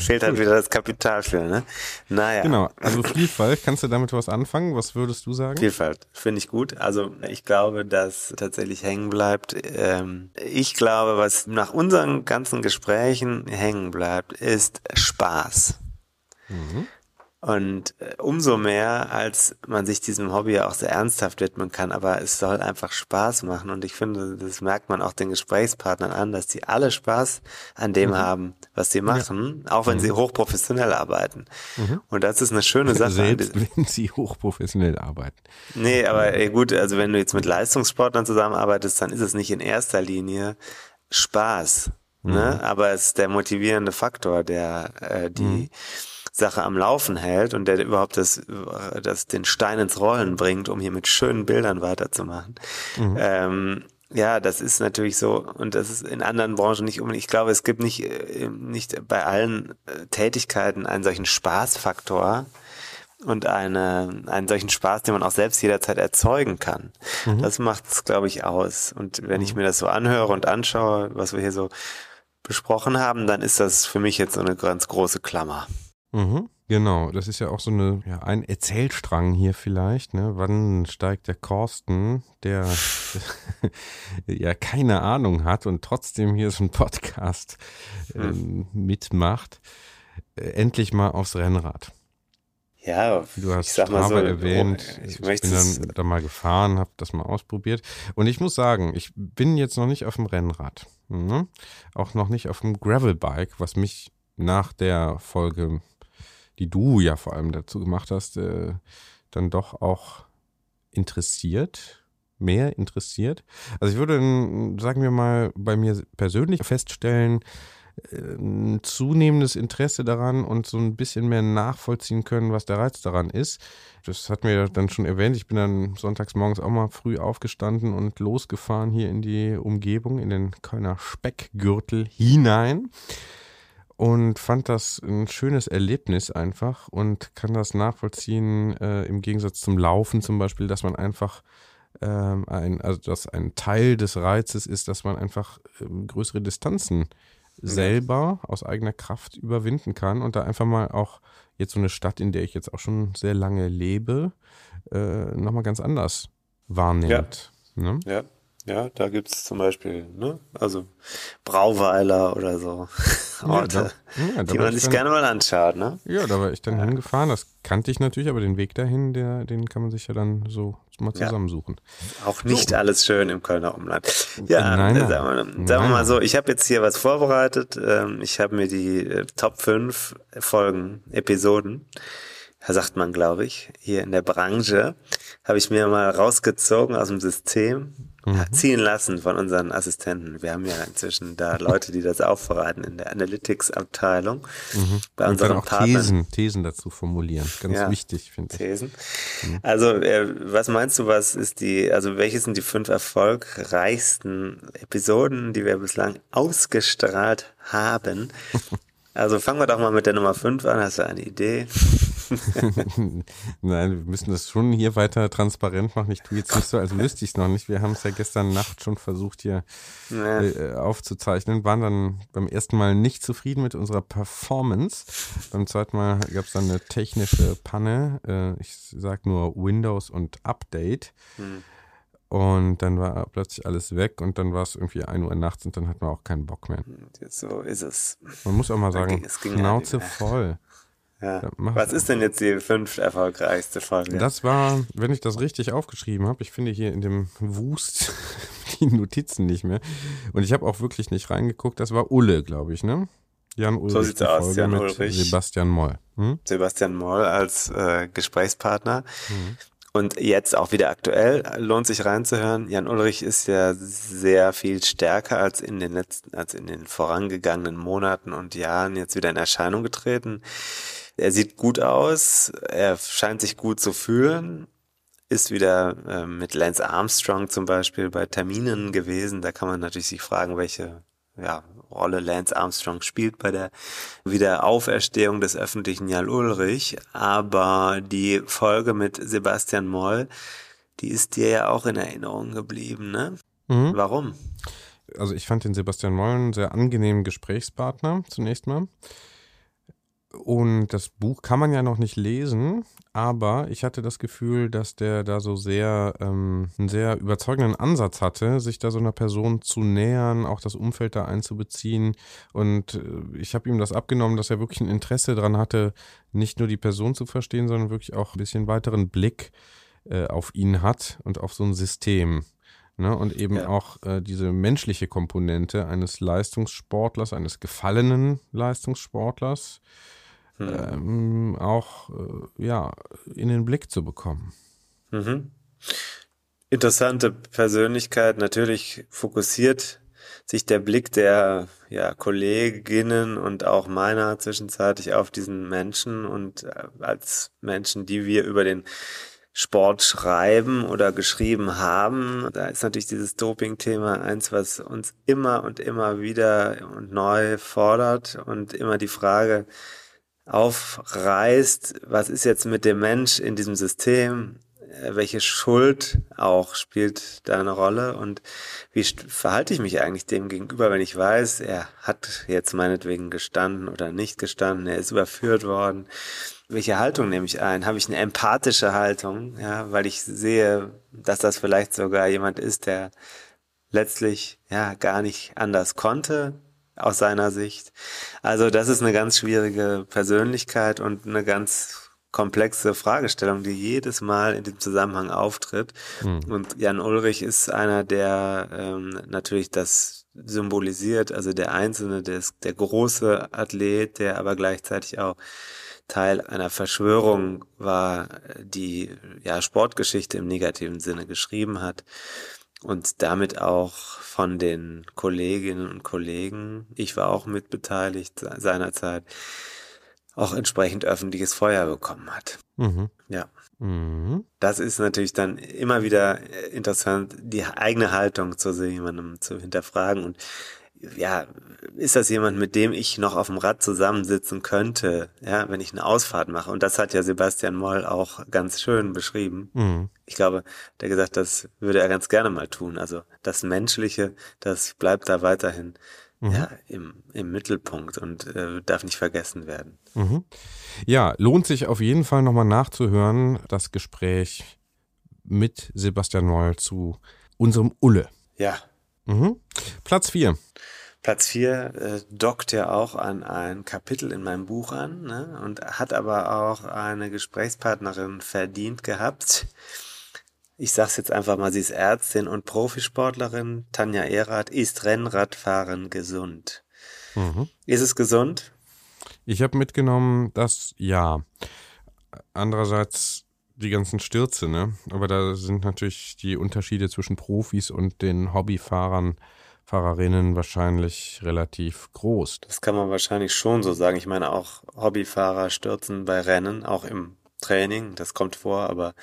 [0.00, 1.62] Fehlt halt wieder das Kapital für, ne?
[2.08, 2.42] Naja.
[2.42, 4.74] Genau, also Vielfalt, kannst du damit was anfangen?
[4.74, 5.58] Was würdest du sagen?
[5.58, 6.76] Vielfalt finde ich gut.
[6.78, 9.54] Also ich glaube, dass tatsächlich hängen bleibt.
[9.64, 15.74] Ähm, ich glaube, was nach unseren ganzen Gesprächen hängen bleibt, ist Spaß.
[17.42, 21.90] Und äh, umso mehr, als man sich diesem Hobby ja auch sehr ernsthaft widmen kann,
[21.90, 23.70] aber es soll einfach Spaß machen.
[23.70, 27.40] Und ich finde, das merkt man auch den Gesprächspartnern an, dass die alle Spaß
[27.74, 31.46] an dem haben, was sie machen, auch wenn sie hochprofessionell arbeiten.
[32.08, 33.12] Und das ist eine schöne Sache.
[33.12, 35.38] Selbst wenn sie hochprofessionell arbeiten.
[35.74, 39.50] Nee, aber äh, gut, also wenn du jetzt mit Leistungssportlern zusammenarbeitest, dann ist es nicht
[39.50, 40.58] in erster Linie
[41.10, 41.90] Spaß.
[42.22, 42.62] Ne?
[42.62, 45.70] Aber es ist der motivierende Faktor, der äh, die
[46.40, 48.40] Sache am Laufen hält und der überhaupt das,
[49.02, 52.56] das den Stein ins Rollen bringt, um hier mit schönen Bildern weiterzumachen.
[53.16, 57.22] Ähm, ja, das ist natürlich so und das ist in anderen Branchen nicht unbedingt.
[57.22, 62.46] Ich glaube, es gibt nicht äh, nicht bei allen äh, Tätigkeiten einen solchen Spaßfaktor
[63.24, 66.92] und eine, einen solchen Spaß, den man auch selbst jederzeit erzeugen kann.
[67.40, 68.92] Das macht es, glaube ich, aus.
[68.92, 71.68] Und wenn ich mir das so anhöre und anschaue, was wir hier so
[72.42, 75.66] besprochen haben, dann ist das für mich jetzt so eine ganz große Klammer.
[76.12, 76.48] Mhm.
[76.70, 80.36] Genau, das ist ja auch so eine, ja, ein Erzählstrang hier vielleicht, ne?
[80.36, 82.64] Wann steigt der Korsten, der
[84.28, 87.58] ja keine Ahnung hat und trotzdem hier so ein Podcast
[88.12, 88.68] hm.
[88.72, 89.60] mitmacht,
[90.36, 91.90] äh, endlich mal aufs Rennrad.
[92.82, 95.00] Ja, du hast Strava so, erwähnt.
[95.04, 97.82] Ich, ich bin dann da mal gefahren, habe das mal ausprobiert.
[98.14, 100.86] Und ich muss sagen, ich bin jetzt noch nicht auf dem Rennrad.
[101.08, 101.48] Ne?
[101.94, 105.82] Auch noch nicht auf dem Gravelbike, was mich nach der Folge
[106.60, 108.74] die du ja vor allem dazu gemacht hast, äh,
[109.30, 110.26] dann doch auch
[110.92, 112.04] interessiert,
[112.38, 113.44] mehr interessiert.
[113.80, 114.18] Also ich würde,
[114.80, 117.40] sagen wir mal, bei mir persönlich feststellen,
[118.10, 123.00] äh, ein zunehmendes Interesse daran und so ein bisschen mehr nachvollziehen können, was der Reiz
[123.00, 123.60] daran ist.
[124.04, 125.36] Das hat mir dann schon erwähnt.
[125.36, 130.18] Ich bin dann sonntags morgens auch mal früh aufgestanden und losgefahren hier in die Umgebung,
[130.18, 132.90] in den Kölner Speckgürtel hinein
[134.00, 139.76] und fand das ein schönes Erlebnis einfach und kann das nachvollziehen äh, im Gegensatz zum
[139.76, 141.42] Laufen zum Beispiel, dass man einfach
[142.00, 147.10] ähm, ein, also dass ein Teil des Reizes ist, dass man einfach ähm, größere Distanzen
[147.60, 151.20] selber aus eigener Kraft überwinden kann und da einfach mal auch
[151.58, 154.32] jetzt so eine Stadt, in der ich jetzt auch schon sehr lange lebe,
[154.92, 156.30] äh, nochmal ganz anders
[156.68, 157.52] wahrnimmt.
[157.76, 157.82] Ja.
[157.82, 158.00] Ne?
[158.06, 158.22] ja.
[158.66, 160.86] Ja, da gibt es zum Beispiel, ne, also
[161.44, 162.88] Brauweiler oder so
[163.42, 165.98] Orte, ja, da, ja, die man sich dann, gerne mal anschaut, ne?
[166.04, 166.84] Ja, da war ich dann ja.
[166.84, 167.30] hingefahren.
[167.30, 170.44] Das kannte ich natürlich, aber den Weg dahin, der, den kann man sich ja dann
[170.48, 171.80] so mal zusammensuchen.
[172.26, 172.76] Auch nicht so.
[172.76, 174.06] alles schön im Kölner Umland.
[174.46, 175.08] Ja, nein, nein.
[175.08, 177.80] sagen, wir, sagen wir mal so, ich habe jetzt hier was vorbereitet.
[177.82, 181.86] Ähm, ich habe mir die äh, Top 5 Folgen, Episoden
[182.68, 184.94] sagt man, glaube ich, hier in der Branche,
[185.44, 187.94] habe ich mir mal rausgezogen aus dem System
[188.32, 188.52] mhm.
[188.52, 190.42] ziehen lassen von unseren Assistenten.
[190.42, 194.46] Wir haben ja inzwischen da Leute, die das aufbereiten in der Analytics-Abteilung.
[194.74, 195.00] Mhm.
[195.16, 196.02] Bei Und unseren auch Partnern.
[196.02, 197.50] Thesen, Thesen dazu formulieren.
[197.60, 198.58] Ganz ja, wichtig, finde ich.
[198.58, 198.92] Thesen.
[199.42, 199.58] Mhm.
[199.62, 205.52] Also, äh, was meinst du, was ist die, also welche sind die fünf erfolgreichsten Episoden,
[205.52, 208.28] die wir bislang ausgestrahlt haben?
[209.12, 210.78] Also fangen wir doch mal mit der Nummer 5 an.
[210.80, 211.66] Hast du eine Idee?
[213.60, 216.12] Nein, wir müssen das schon hier weiter transparent machen.
[216.12, 217.68] Ich tue jetzt nicht so, als wüsste ich es noch nicht.
[217.68, 219.64] Wir haben es ja gestern Nacht schon versucht hier
[220.10, 220.40] ja.
[220.40, 225.06] äh, aufzuzeichnen, waren dann beim ersten Mal nicht zufrieden mit unserer Performance.
[225.50, 228.20] Beim zweiten Mal gab es dann eine technische Panne.
[228.26, 231.12] Äh, ich sage nur Windows und Update.
[231.36, 231.64] Hm.
[232.30, 235.76] Und dann war plötzlich alles weg und dann war es irgendwie 1 Uhr nachts und
[235.76, 236.84] dann hat man auch keinen Bock mehr.
[237.28, 238.18] So ist es.
[238.44, 240.58] Man muss auch mal sagen, Schnauze voll.
[241.20, 241.42] Ja.
[241.42, 244.16] Ja, Was ist denn jetzt die fünf erfolgreichste Folge?
[244.16, 248.12] Das war, wenn ich das richtig aufgeschrieben habe, ich finde hier in dem Wust
[248.80, 249.80] die Notizen nicht mehr.
[250.32, 253.08] Und ich habe auch wirklich nicht reingeguckt, das war Ulle, glaube ich, ne?
[253.56, 253.92] Jan Ulrich.
[253.92, 255.24] So sieht's aus, Jan Ulrich.
[255.24, 255.98] Sebastian Moll.
[256.16, 256.38] Hm?
[256.44, 259.04] Sebastian Moll als äh, Gesprächspartner.
[259.28, 259.56] Mhm.
[259.92, 262.68] Und jetzt auch wieder aktuell, lohnt sich reinzuhören.
[262.68, 267.76] Jan Ulrich ist ja sehr viel stärker als in den letzten, als in den vorangegangenen
[267.76, 270.42] Monaten und Jahren jetzt wieder in Erscheinung getreten.
[271.16, 274.68] Er sieht gut aus, er scheint sich gut zu fühlen,
[275.28, 279.42] ist wieder äh, mit Lance Armstrong zum Beispiel bei Terminen gewesen.
[279.42, 281.02] Da kann man natürlich sich fragen, welche
[281.36, 283.70] ja, Rolle Lance Armstrong spielt bei der
[284.24, 286.96] Wiederauferstehung des öffentlichen Jan Ulrich.
[287.12, 290.28] Aber die Folge mit Sebastian Moll,
[291.00, 293.34] die ist dir ja auch in Erinnerung geblieben, ne?
[293.68, 293.92] Mhm.
[293.94, 294.34] Warum?
[295.18, 298.86] Also ich fand den Sebastian Moll einen sehr angenehmen Gesprächspartner zunächst mal.
[300.32, 304.94] Und das Buch kann man ja noch nicht lesen, aber ich hatte das Gefühl, dass
[304.94, 309.62] der da so sehr ähm, einen sehr überzeugenden Ansatz hatte, sich da so einer Person
[309.62, 312.14] zu nähern, auch das Umfeld da einzubeziehen.
[312.52, 315.92] Und äh, ich habe ihm das abgenommen, dass er wirklich ein Interesse daran hatte,
[316.32, 319.50] nicht nur die Person zu verstehen, sondern wirklich auch ein bisschen weiteren Blick
[320.04, 322.44] äh, auf ihn hat und auf so ein System.
[322.96, 323.66] Ne, und eben ja.
[323.68, 329.80] auch äh, diese menschliche Komponente eines Leistungssportlers, eines gefallenen Leistungssportlers,
[330.60, 330.68] hm.
[330.92, 332.92] ähm, auch äh, ja,
[333.34, 334.52] in den Blick zu bekommen.
[335.10, 335.50] Mhm.
[336.68, 340.00] Interessante Persönlichkeit, natürlich fokussiert
[340.44, 346.88] sich der Blick der ja, Kolleginnen und auch meiner zwischenzeitlich auf diesen Menschen und äh,
[347.00, 348.84] als Menschen, die wir über den
[349.52, 352.48] Sport schreiben oder geschrieben haben.
[352.52, 358.38] Da ist natürlich dieses Doping-Thema eins, was uns immer und immer wieder und neu fordert
[358.46, 359.66] und immer die Frage,
[360.46, 364.58] aufreißt, was ist jetzt mit dem Mensch in diesem System?
[364.90, 368.42] äh, welche Schuld auch spielt da eine Rolle und
[368.92, 373.88] wie verhalte ich mich eigentlich dem gegenüber, wenn ich weiß, er hat jetzt meinetwegen gestanden
[373.88, 376.08] oder nicht gestanden, er ist überführt worden.
[376.68, 377.86] Welche Haltung nehme ich ein?
[377.86, 382.86] Habe ich eine empathische Haltung, ja, weil ich sehe, dass das vielleicht sogar jemand ist,
[382.86, 383.10] der
[383.90, 386.60] letztlich ja gar nicht anders konnte
[387.00, 387.92] aus seiner Sicht.
[388.42, 394.54] Also das ist eine ganz schwierige Persönlichkeit und eine ganz komplexe Fragestellung, die jedes Mal
[394.54, 395.92] in diesem Zusammenhang auftritt.
[396.22, 396.40] Mhm.
[396.48, 402.72] Und Jan Ulrich ist einer, der ähm, natürlich das symbolisiert, also der Einzelne, der, der
[402.72, 405.36] große Athlet, der aber gleichzeitig auch
[406.06, 409.10] Teil einer Verschwörung war, die
[409.42, 412.04] ja Sportgeschichte im negativen Sinne geschrieben hat
[412.82, 419.22] und damit auch von den Kolleginnen und Kollegen, ich war auch mitbeteiligt seinerzeit,
[420.34, 422.58] auch entsprechend öffentliches Feuer bekommen hat.
[422.78, 423.10] Mhm.
[423.28, 423.50] Ja.
[423.80, 424.46] Mhm.
[424.58, 426.38] Das ist natürlich dann immer wieder
[426.72, 430.38] interessant, die eigene Haltung zu so jemandem zu hinterfragen und
[431.16, 431.46] ja,
[431.96, 435.92] ist das jemand, mit dem ich noch auf dem Rad zusammensitzen könnte, ja, wenn ich
[435.92, 436.70] eine Ausfahrt mache?
[436.70, 439.70] Und das hat ja Sebastian Moll auch ganz schön beschrieben.
[439.72, 440.10] Mhm.
[440.26, 440.62] Ich glaube,
[441.00, 442.98] der gesagt, das würde er ganz gerne mal tun.
[442.98, 445.94] Also das Menschliche, das bleibt da weiterhin
[446.40, 446.52] mhm.
[446.52, 449.98] ja, im, im Mittelpunkt und äh, darf nicht vergessen werden.
[450.14, 450.44] Mhm.
[451.06, 454.78] Ja, lohnt sich auf jeden Fall nochmal nachzuhören, das Gespräch
[455.44, 457.18] mit Sebastian Moll zu
[457.56, 458.28] unserem Ulle.
[458.56, 458.76] Ja.
[459.30, 459.60] Mhm.
[460.04, 460.56] Platz 4.
[461.22, 465.60] Platz 4 äh, dockt ja auch an ein Kapitel in meinem Buch an ne?
[465.62, 469.66] und hat aber auch eine Gesprächspartnerin verdient gehabt,
[470.82, 473.84] ich sag's jetzt einfach mal, sie ist Ärztin und Profisportlerin.
[473.92, 476.84] Tanja Erath ist Rennradfahren gesund.
[477.34, 477.68] Mhm.
[477.84, 478.72] Ist es gesund?
[479.44, 481.44] Ich habe mitgenommen, dass ja.
[482.54, 483.44] Andererseits
[483.80, 484.94] die ganzen Stürze, ne?
[485.10, 489.36] Aber da sind natürlich die Unterschiede zwischen Profis und den Hobbyfahrern,
[489.84, 492.60] Fahrerinnen wahrscheinlich relativ groß.
[492.60, 494.16] Das kann man wahrscheinlich schon so sagen.
[494.16, 499.14] Ich meine, auch Hobbyfahrer stürzen bei Rennen, auch im Training, das kommt vor, aber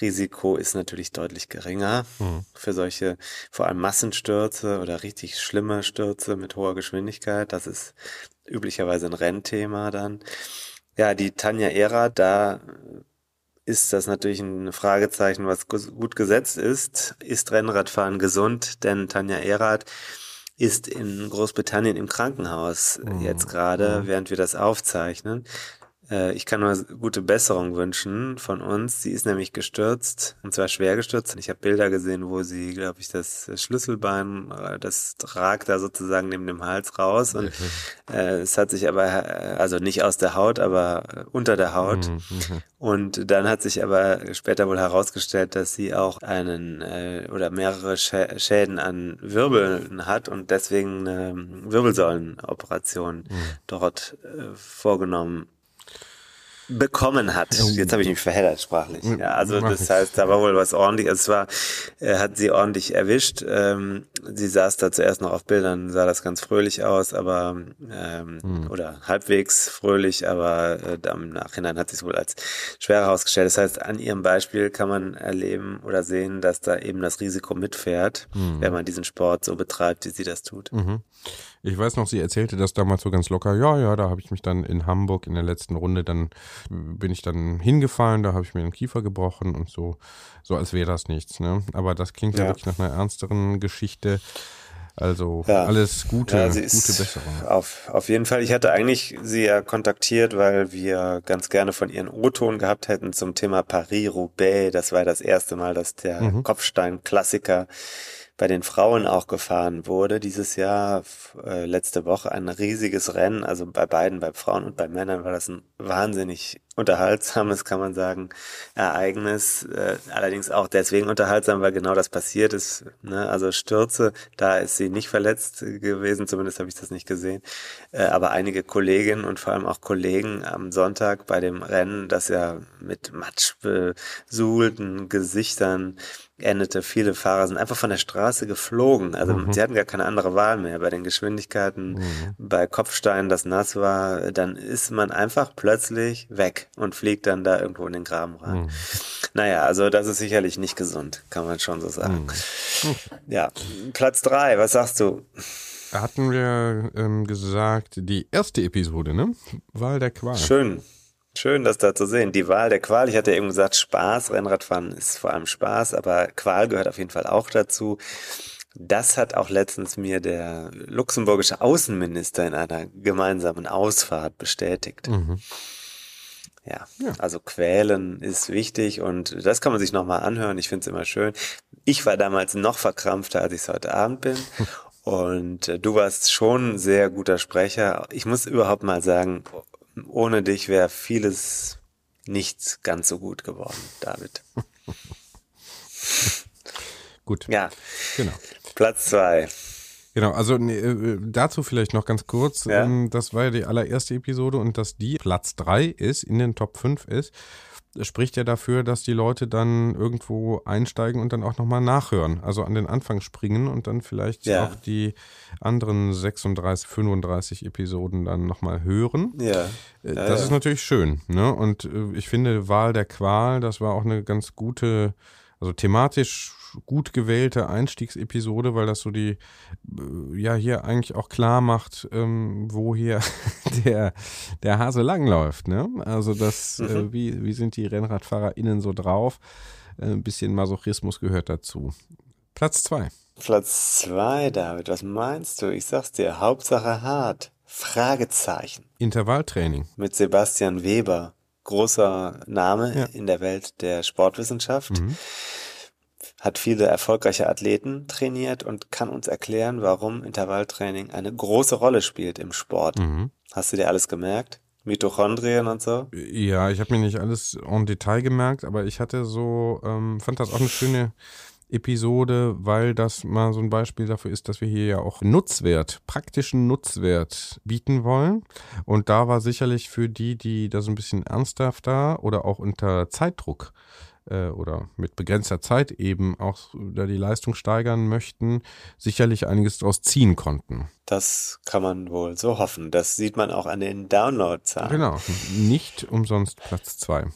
[0.00, 2.44] Risiko ist natürlich deutlich geringer mhm.
[2.54, 3.16] für solche,
[3.50, 7.52] vor allem Massenstürze oder richtig schlimme Stürze mit hoher Geschwindigkeit.
[7.52, 7.94] Das ist
[8.46, 10.20] üblicherweise ein Rennthema dann.
[10.96, 12.60] Ja, die Tanja Era, da
[13.64, 17.16] ist das natürlich ein Fragezeichen, was gut gesetzt ist.
[17.22, 18.82] Ist Rennradfahren gesund?
[18.84, 19.84] Denn Tanja Erath
[20.56, 23.20] ist in Großbritannien im Krankenhaus mhm.
[23.20, 24.06] jetzt gerade, mhm.
[24.06, 25.44] während wir das aufzeichnen.
[26.12, 29.02] Äh, ich kann nur gute Besserung wünschen von uns.
[29.02, 31.34] Sie ist nämlich gestürzt, und zwar schwer gestürzt.
[31.38, 36.28] Ich habe Bilder gesehen, wo sie, glaube ich, das Schlüsselbein, äh, das ragt da sozusagen
[36.28, 37.34] neben dem Hals raus.
[37.34, 37.50] Und
[38.12, 42.08] äh, es hat sich aber, äh, also nicht aus der Haut, aber unter der Haut.
[42.08, 42.62] Mhm, mhm.
[42.78, 47.96] Und dann hat sich aber später wohl herausgestellt, dass sie auch einen äh, oder mehrere
[47.96, 53.24] Schäden an Wirbeln hat und deswegen eine Wirbelsäulenoperation mhm.
[53.66, 55.46] dort äh, vorgenommen
[56.68, 57.54] bekommen hat.
[57.54, 59.04] Jetzt habe ich mich verheddert sprachlich.
[59.04, 61.08] Ja, also das heißt, da war wohl was ordentlich.
[61.08, 61.46] Also es war,
[61.98, 63.44] er hat sie ordentlich erwischt.
[63.46, 67.56] Ähm, sie saß da zuerst noch auf Bildern, sah das ganz fröhlich aus, aber
[67.90, 68.70] ähm, hm.
[68.70, 72.36] oder halbwegs fröhlich, aber äh, im Nachhinein hat sie es wohl als
[72.78, 73.46] schwer herausgestellt.
[73.46, 77.54] Das heißt, an ihrem Beispiel kann man erleben oder sehen, dass da eben das Risiko
[77.54, 78.60] mitfährt, hm.
[78.60, 80.72] wenn man diesen Sport so betreibt, wie sie das tut.
[80.72, 81.00] Mhm.
[81.64, 83.54] Ich weiß noch, sie erzählte das damals so ganz locker.
[83.54, 86.30] Ja, ja, da habe ich mich dann in Hamburg in der letzten Runde, dann
[86.68, 89.96] bin ich dann hingefallen, da habe ich mir den Kiefer gebrochen und so,
[90.42, 91.38] so als wäre das nichts.
[91.38, 91.62] Ne?
[91.72, 92.44] Aber das klingt ja.
[92.44, 94.20] ja wirklich nach einer ernsteren Geschichte.
[94.94, 95.64] Also ja.
[95.64, 97.42] alles Gute, ja, gute Besserung.
[97.46, 98.42] Auf, auf jeden Fall.
[98.42, 103.14] Ich hatte eigentlich sie ja kontaktiert, weil wir ganz gerne von ihren O-Ton gehabt hätten
[103.14, 104.72] zum Thema Paris-Roubaix.
[104.72, 106.42] Das war das erste Mal, dass der mhm.
[106.42, 107.68] Kopfstein-Klassiker
[108.42, 110.18] bei den Frauen auch gefahren wurde.
[110.18, 111.04] Dieses Jahr,
[111.44, 113.44] äh, letzte Woche, ein riesiges Rennen.
[113.44, 117.92] Also bei beiden, bei Frauen und bei Männern war das ein wahnsinnig unterhaltsames, kann man
[117.94, 118.30] sagen,
[118.74, 119.64] Ereignis.
[119.64, 122.84] Äh, allerdings auch deswegen unterhaltsam, weil genau das passiert ist.
[123.02, 123.28] Ne?
[123.28, 127.42] Also Stürze, da ist sie nicht verletzt gewesen, zumindest habe ich das nicht gesehen.
[127.90, 132.28] Äh, aber einige Kolleginnen und vor allem auch Kollegen am Sonntag bei dem Rennen, das
[132.28, 135.98] ja mit Matsch besuhlten Gesichtern
[136.38, 136.82] endete.
[136.82, 139.14] Viele Fahrer sind einfach von der Straße geflogen.
[139.14, 139.52] Also mhm.
[139.52, 140.78] sie hatten gar keine andere Wahl mehr.
[140.78, 142.34] Bei den Geschwindigkeiten, mhm.
[142.38, 147.60] bei Kopfsteinen, das nass war, dann ist man einfach plötzlich weg und fliegt dann da
[147.60, 148.62] irgendwo in den Graben rein.
[148.62, 148.70] Mhm.
[149.34, 152.26] Naja, also das ist sicherlich nicht gesund, kann man schon so sagen.
[152.82, 152.94] Mhm.
[153.26, 153.50] Ja,
[153.92, 155.24] Platz drei, was sagst du?
[155.92, 159.32] Hatten wir ähm, gesagt, die erste Episode, ne?
[159.72, 160.36] Wahl der Qual.
[160.36, 160.82] Schön.
[161.34, 162.32] Schön, das da zu sehen.
[162.32, 165.94] Die Wahl der Qual, ich hatte ja eben gesagt, Spaß, Rennradfahren ist vor allem Spaß,
[165.94, 167.98] aber Qual gehört auf jeden Fall auch dazu.
[168.74, 175.08] Das hat auch letztens mir der luxemburgische Außenminister in einer gemeinsamen Ausfahrt bestätigt.
[175.08, 175.38] Mhm.
[176.64, 176.86] Ja,
[177.18, 180.58] also quälen ist wichtig und das kann man sich nochmal anhören.
[180.58, 181.32] Ich finde es immer schön.
[181.84, 184.36] Ich war damals noch verkrampfter, als ich es heute Abend bin.
[185.04, 188.06] Und äh, du warst schon ein sehr guter Sprecher.
[188.12, 189.42] Ich muss überhaupt mal sagen,
[190.06, 191.78] ohne dich wäre vieles
[192.26, 194.44] nicht ganz so gut geworden, David.
[197.24, 197.46] Gut.
[197.48, 197.70] Ja,
[198.16, 198.32] Genau.
[198.74, 199.48] Platz zwei.
[200.14, 202.64] Genau, also nee, äh, dazu vielleicht noch ganz kurz.
[202.66, 202.84] Ja.
[202.84, 206.54] Ähm, Das war ja die allererste Episode und dass die Platz 3 ist, in den
[206.54, 207.32] Top 5 ist,
[208.00, 212.40] spricht ja dafür, dass die Leute dann irgendwo einsteigen und dann auch nochmal nachhören.
[212.42, 214.64] Also an den Anfang springen und dann vielleicht Ja.
[214.66, 215.14] auch die
[215.60, 219.34] anderen 36, 35 Episoden dann nochmal hören.
[219.40, 219.64] Ja.
[220.02, 220.44] Äh, Ja, das ja.
[220.46, 221.20] ist natürlich schön.
[221.28, 221.54] Ne?
[221.54, 225.14] Und äh, ich finde, Wahl der Qual, das war auch eine ganz gute,
[225.60, 226.54] also thematisch
[226.86, 229.38] gut gewählte Einstiegsepisode, weil das so die,
[229.98, 233.20] äh, ja, hier eigentlich auch klar macht, ähm, wo hier
[233.84, 234.12] der,
[234.62, 235.68] der Hase langläuft.
[235.68, 235.88] Ne?
[236.04, 236.86] Also das, Mhm.
[236.88, 239.38] äh, wie, wie sind die RennradfahrerInnen so drauf?
[239.98, 241.92] Äh, ein bisschen Masochismus gehört dazu.
[242.54, 243.08] Platz zwei.
[243.40, 245.70] Platz zwei, David, was meinst du?
[245.72, 247.50] Ich sag's dir, Hauptsache hart.
[247.64, 248.84] Fragezeichen.
[248.98, 249.86] Intervalltraining.
[249.96, 251.34] Mit Sebastian Weber.
[251.64, 253.04] Großer Name Ja.
[253.06, 255.00] in der Welt der Sportwissenschaft.
[255.00, 255.16] Mhm.
[256.42, 262.40] Hat viele erfolgreiche Athleten trainiert und kann uns erklären, warum Intervalltraining eine große Rolle spielt
[262.40, 262.98] im Sport.
[262.98, 263.30] Mhm.
[263.52, 264.60] Hast du dir alles gemerkt?
[264.82, 266.08] Mitochondrien und so?
[266.12, 270.40] Ja, ich habe mir nicht alles en Detail gemerkt, aber ich hatte so, ähm, fand
[270.40, 271.12] das auch eine schöne
[271.68, 276.00] Episode, weil das mal so ein Beispiel dafür ist, dass wir hier ja auch Nutzwert,
[276.08, 278.42] praktischen Nutzwert bieten wollen.
[278.84, 283.72] Und da war sicherlich für die, die das ein bisschen ernsthafter oder auch unter Zeitdruck
[284.28, 288.62] äh, oder mit begrenzter Zeit eben auch da die Leistung steigern möchten,
[288.98, 290.88] sicherlich einiges daraus ziehen konnten.
[291.06, 292.90] Das kann man wohl so hoffen.
[292.90, 294.90] Das sieht man auch an den Downloadzahlen.
[294.90, 295.20] Genau,
[295.56, 297.26] nicht umsonst Platz zwei.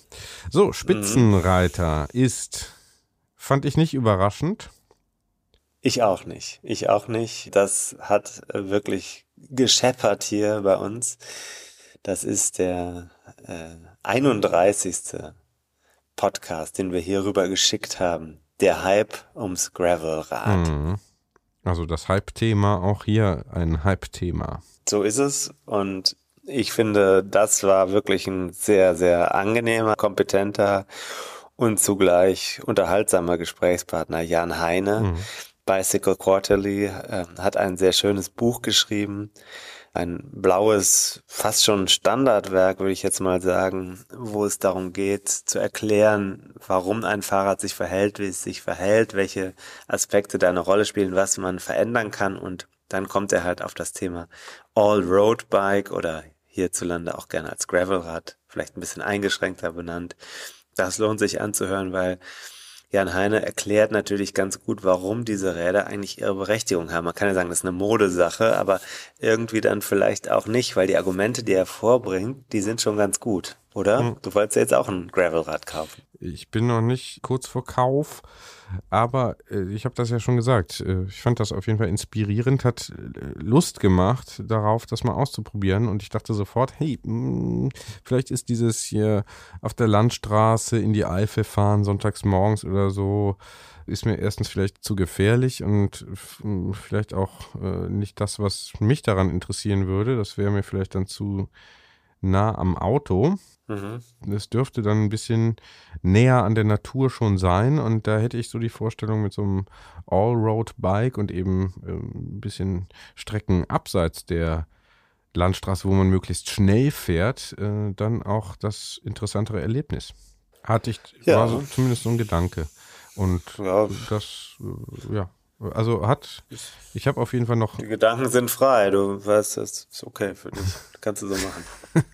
[0.51, 2.73] So, Spitzenreiter ist,
[3.35, 4.71] fand ich nicht überraschend.
[5.81, 6.59] Ich auch nicht.
[6.63, 7.55] Ich auch nicht.
[7.55, 11.19] Das hat äh, wirklich gescheppert hier bei uns.
[12.03, 13.11] Das ist der
[13.45, 14.97] äh, 31.
[16.17, 18.41] Podcast, den wir hier rüber geschickt haben.
[18.61, 20.69] Der Hype ums Gravelrad.
[20.69, 20.97] Mhm.
[21.65, 24.63] Also das Hype-Thema, auch hier ein Hype-Thema.
[24.89, 25.53] So ist es.
[25.67, 30.87] Und ich finde, das war wirklich ein sehr, sehr angenehmer, kompetenter
[31.57, 34.21] und zugleich unterhaltsamer Gesprächspartner.
[34.21, 35.17] Jan Heine, Mhm.
[35.67, 39.33] Bicycle Quarterly, äh, hat ein sehr schönes Buch geschrieben.
[39.97, 45.59] Ein blaues, fast schon Standardwerk, würde ich jetzt mal sagen, wo es darum geht, zu
[45.59, 49.55] erklären, warum ein Fahrrad sich verhält, wie es sich verhält, welche
[49.89, 52.37] Aspekte da eine Rolle spielen, was man verändern kann.
[52.37, 54.29] Und dann kommt er halt auf das Thema
[54.75, 60.15] All-Road-Bike oder hierzulande auch gerne als Gravelrad, vielleicht ein bisschen eingeschränkter benannt.
[60.75, 62.19] Das lohnt sich anzuhören, weil
[62.97, 67.05] Jan Heine erklärt natürlich ganz gut, warum diese Räder eigentlich ihre Berechtigung haben.
[67.05, 68.81] Man kann ja sagen, das ist eine Modesache, aber
[69.19, 73.21] irgendwie dann vielleicht auch nicht, weil die Argumente, die er vorbringt, die sind schon ganz
[73.21, 74.17] gut, oder?
[74.23, 76.01] Du wolltest ja jetzt auch ein Gravelrad kaufen.
[76.21, 78.23] Ich bin noch nicht kurz vor Kauf,
[78.91, 80.81] aber äh, ich habe das ja schon gesagt.
[80.81, 85.15] Äh, ich fand das auf jeden Fall inspirierend, hat äh, Lust gemacht darauf, das mal
[85.15, 85.89] auszuprobieren.
[85.89, 87.71] Und ich dachte sofort, hey, mh,
[88.05, 89.25] vielleicht ist dieses hier
[89.61, 93.37] auf der Landstraße in die Eifel fahren, sonntags morgens oder so,
[93.87, 96.07] ist mir erstens vielleicht zu gefährlich und
[96.43, 100.17] mh, vielleicht auch äh, nicht das, was mich daran interessieren würde.
[100.17, 101.49] Das wäre mir vielleicht dann zu
[102.21, 103.37] nah am Auto.
[103.69, 104.01] Mhm.
[104.33, 105.57] Es dürfte dann ein bisschen
[106.03, 109.43] näher an der Natur schon sein und da hätte ich so die Vorstellung mit so
[109.43, 109.67] einem
[110.07, 114.67] Allroad-Bike und eben ähm, ein bisschen Strecken abseits der
[115.35, 120.15] Landstraße, wo man möglichst schnell fährt, äh, dann auch das interessantere Erlebnis.
[120.65, 121.37] Hatte ich, Ja.
[121.37, 122.67] war so zumindest so ein Gedanke.
[123.17, 123.89] Und Ja.
[124.09, 126.45] das, äh, ja, also hat,
[126.93, 130.35] ich habe auf jeden Fall noch Die Gedanken sind frei, du weißt, das ist okay
[130.35, 130.63] für dich.
[131.01, 131.65] Kannst du so machen.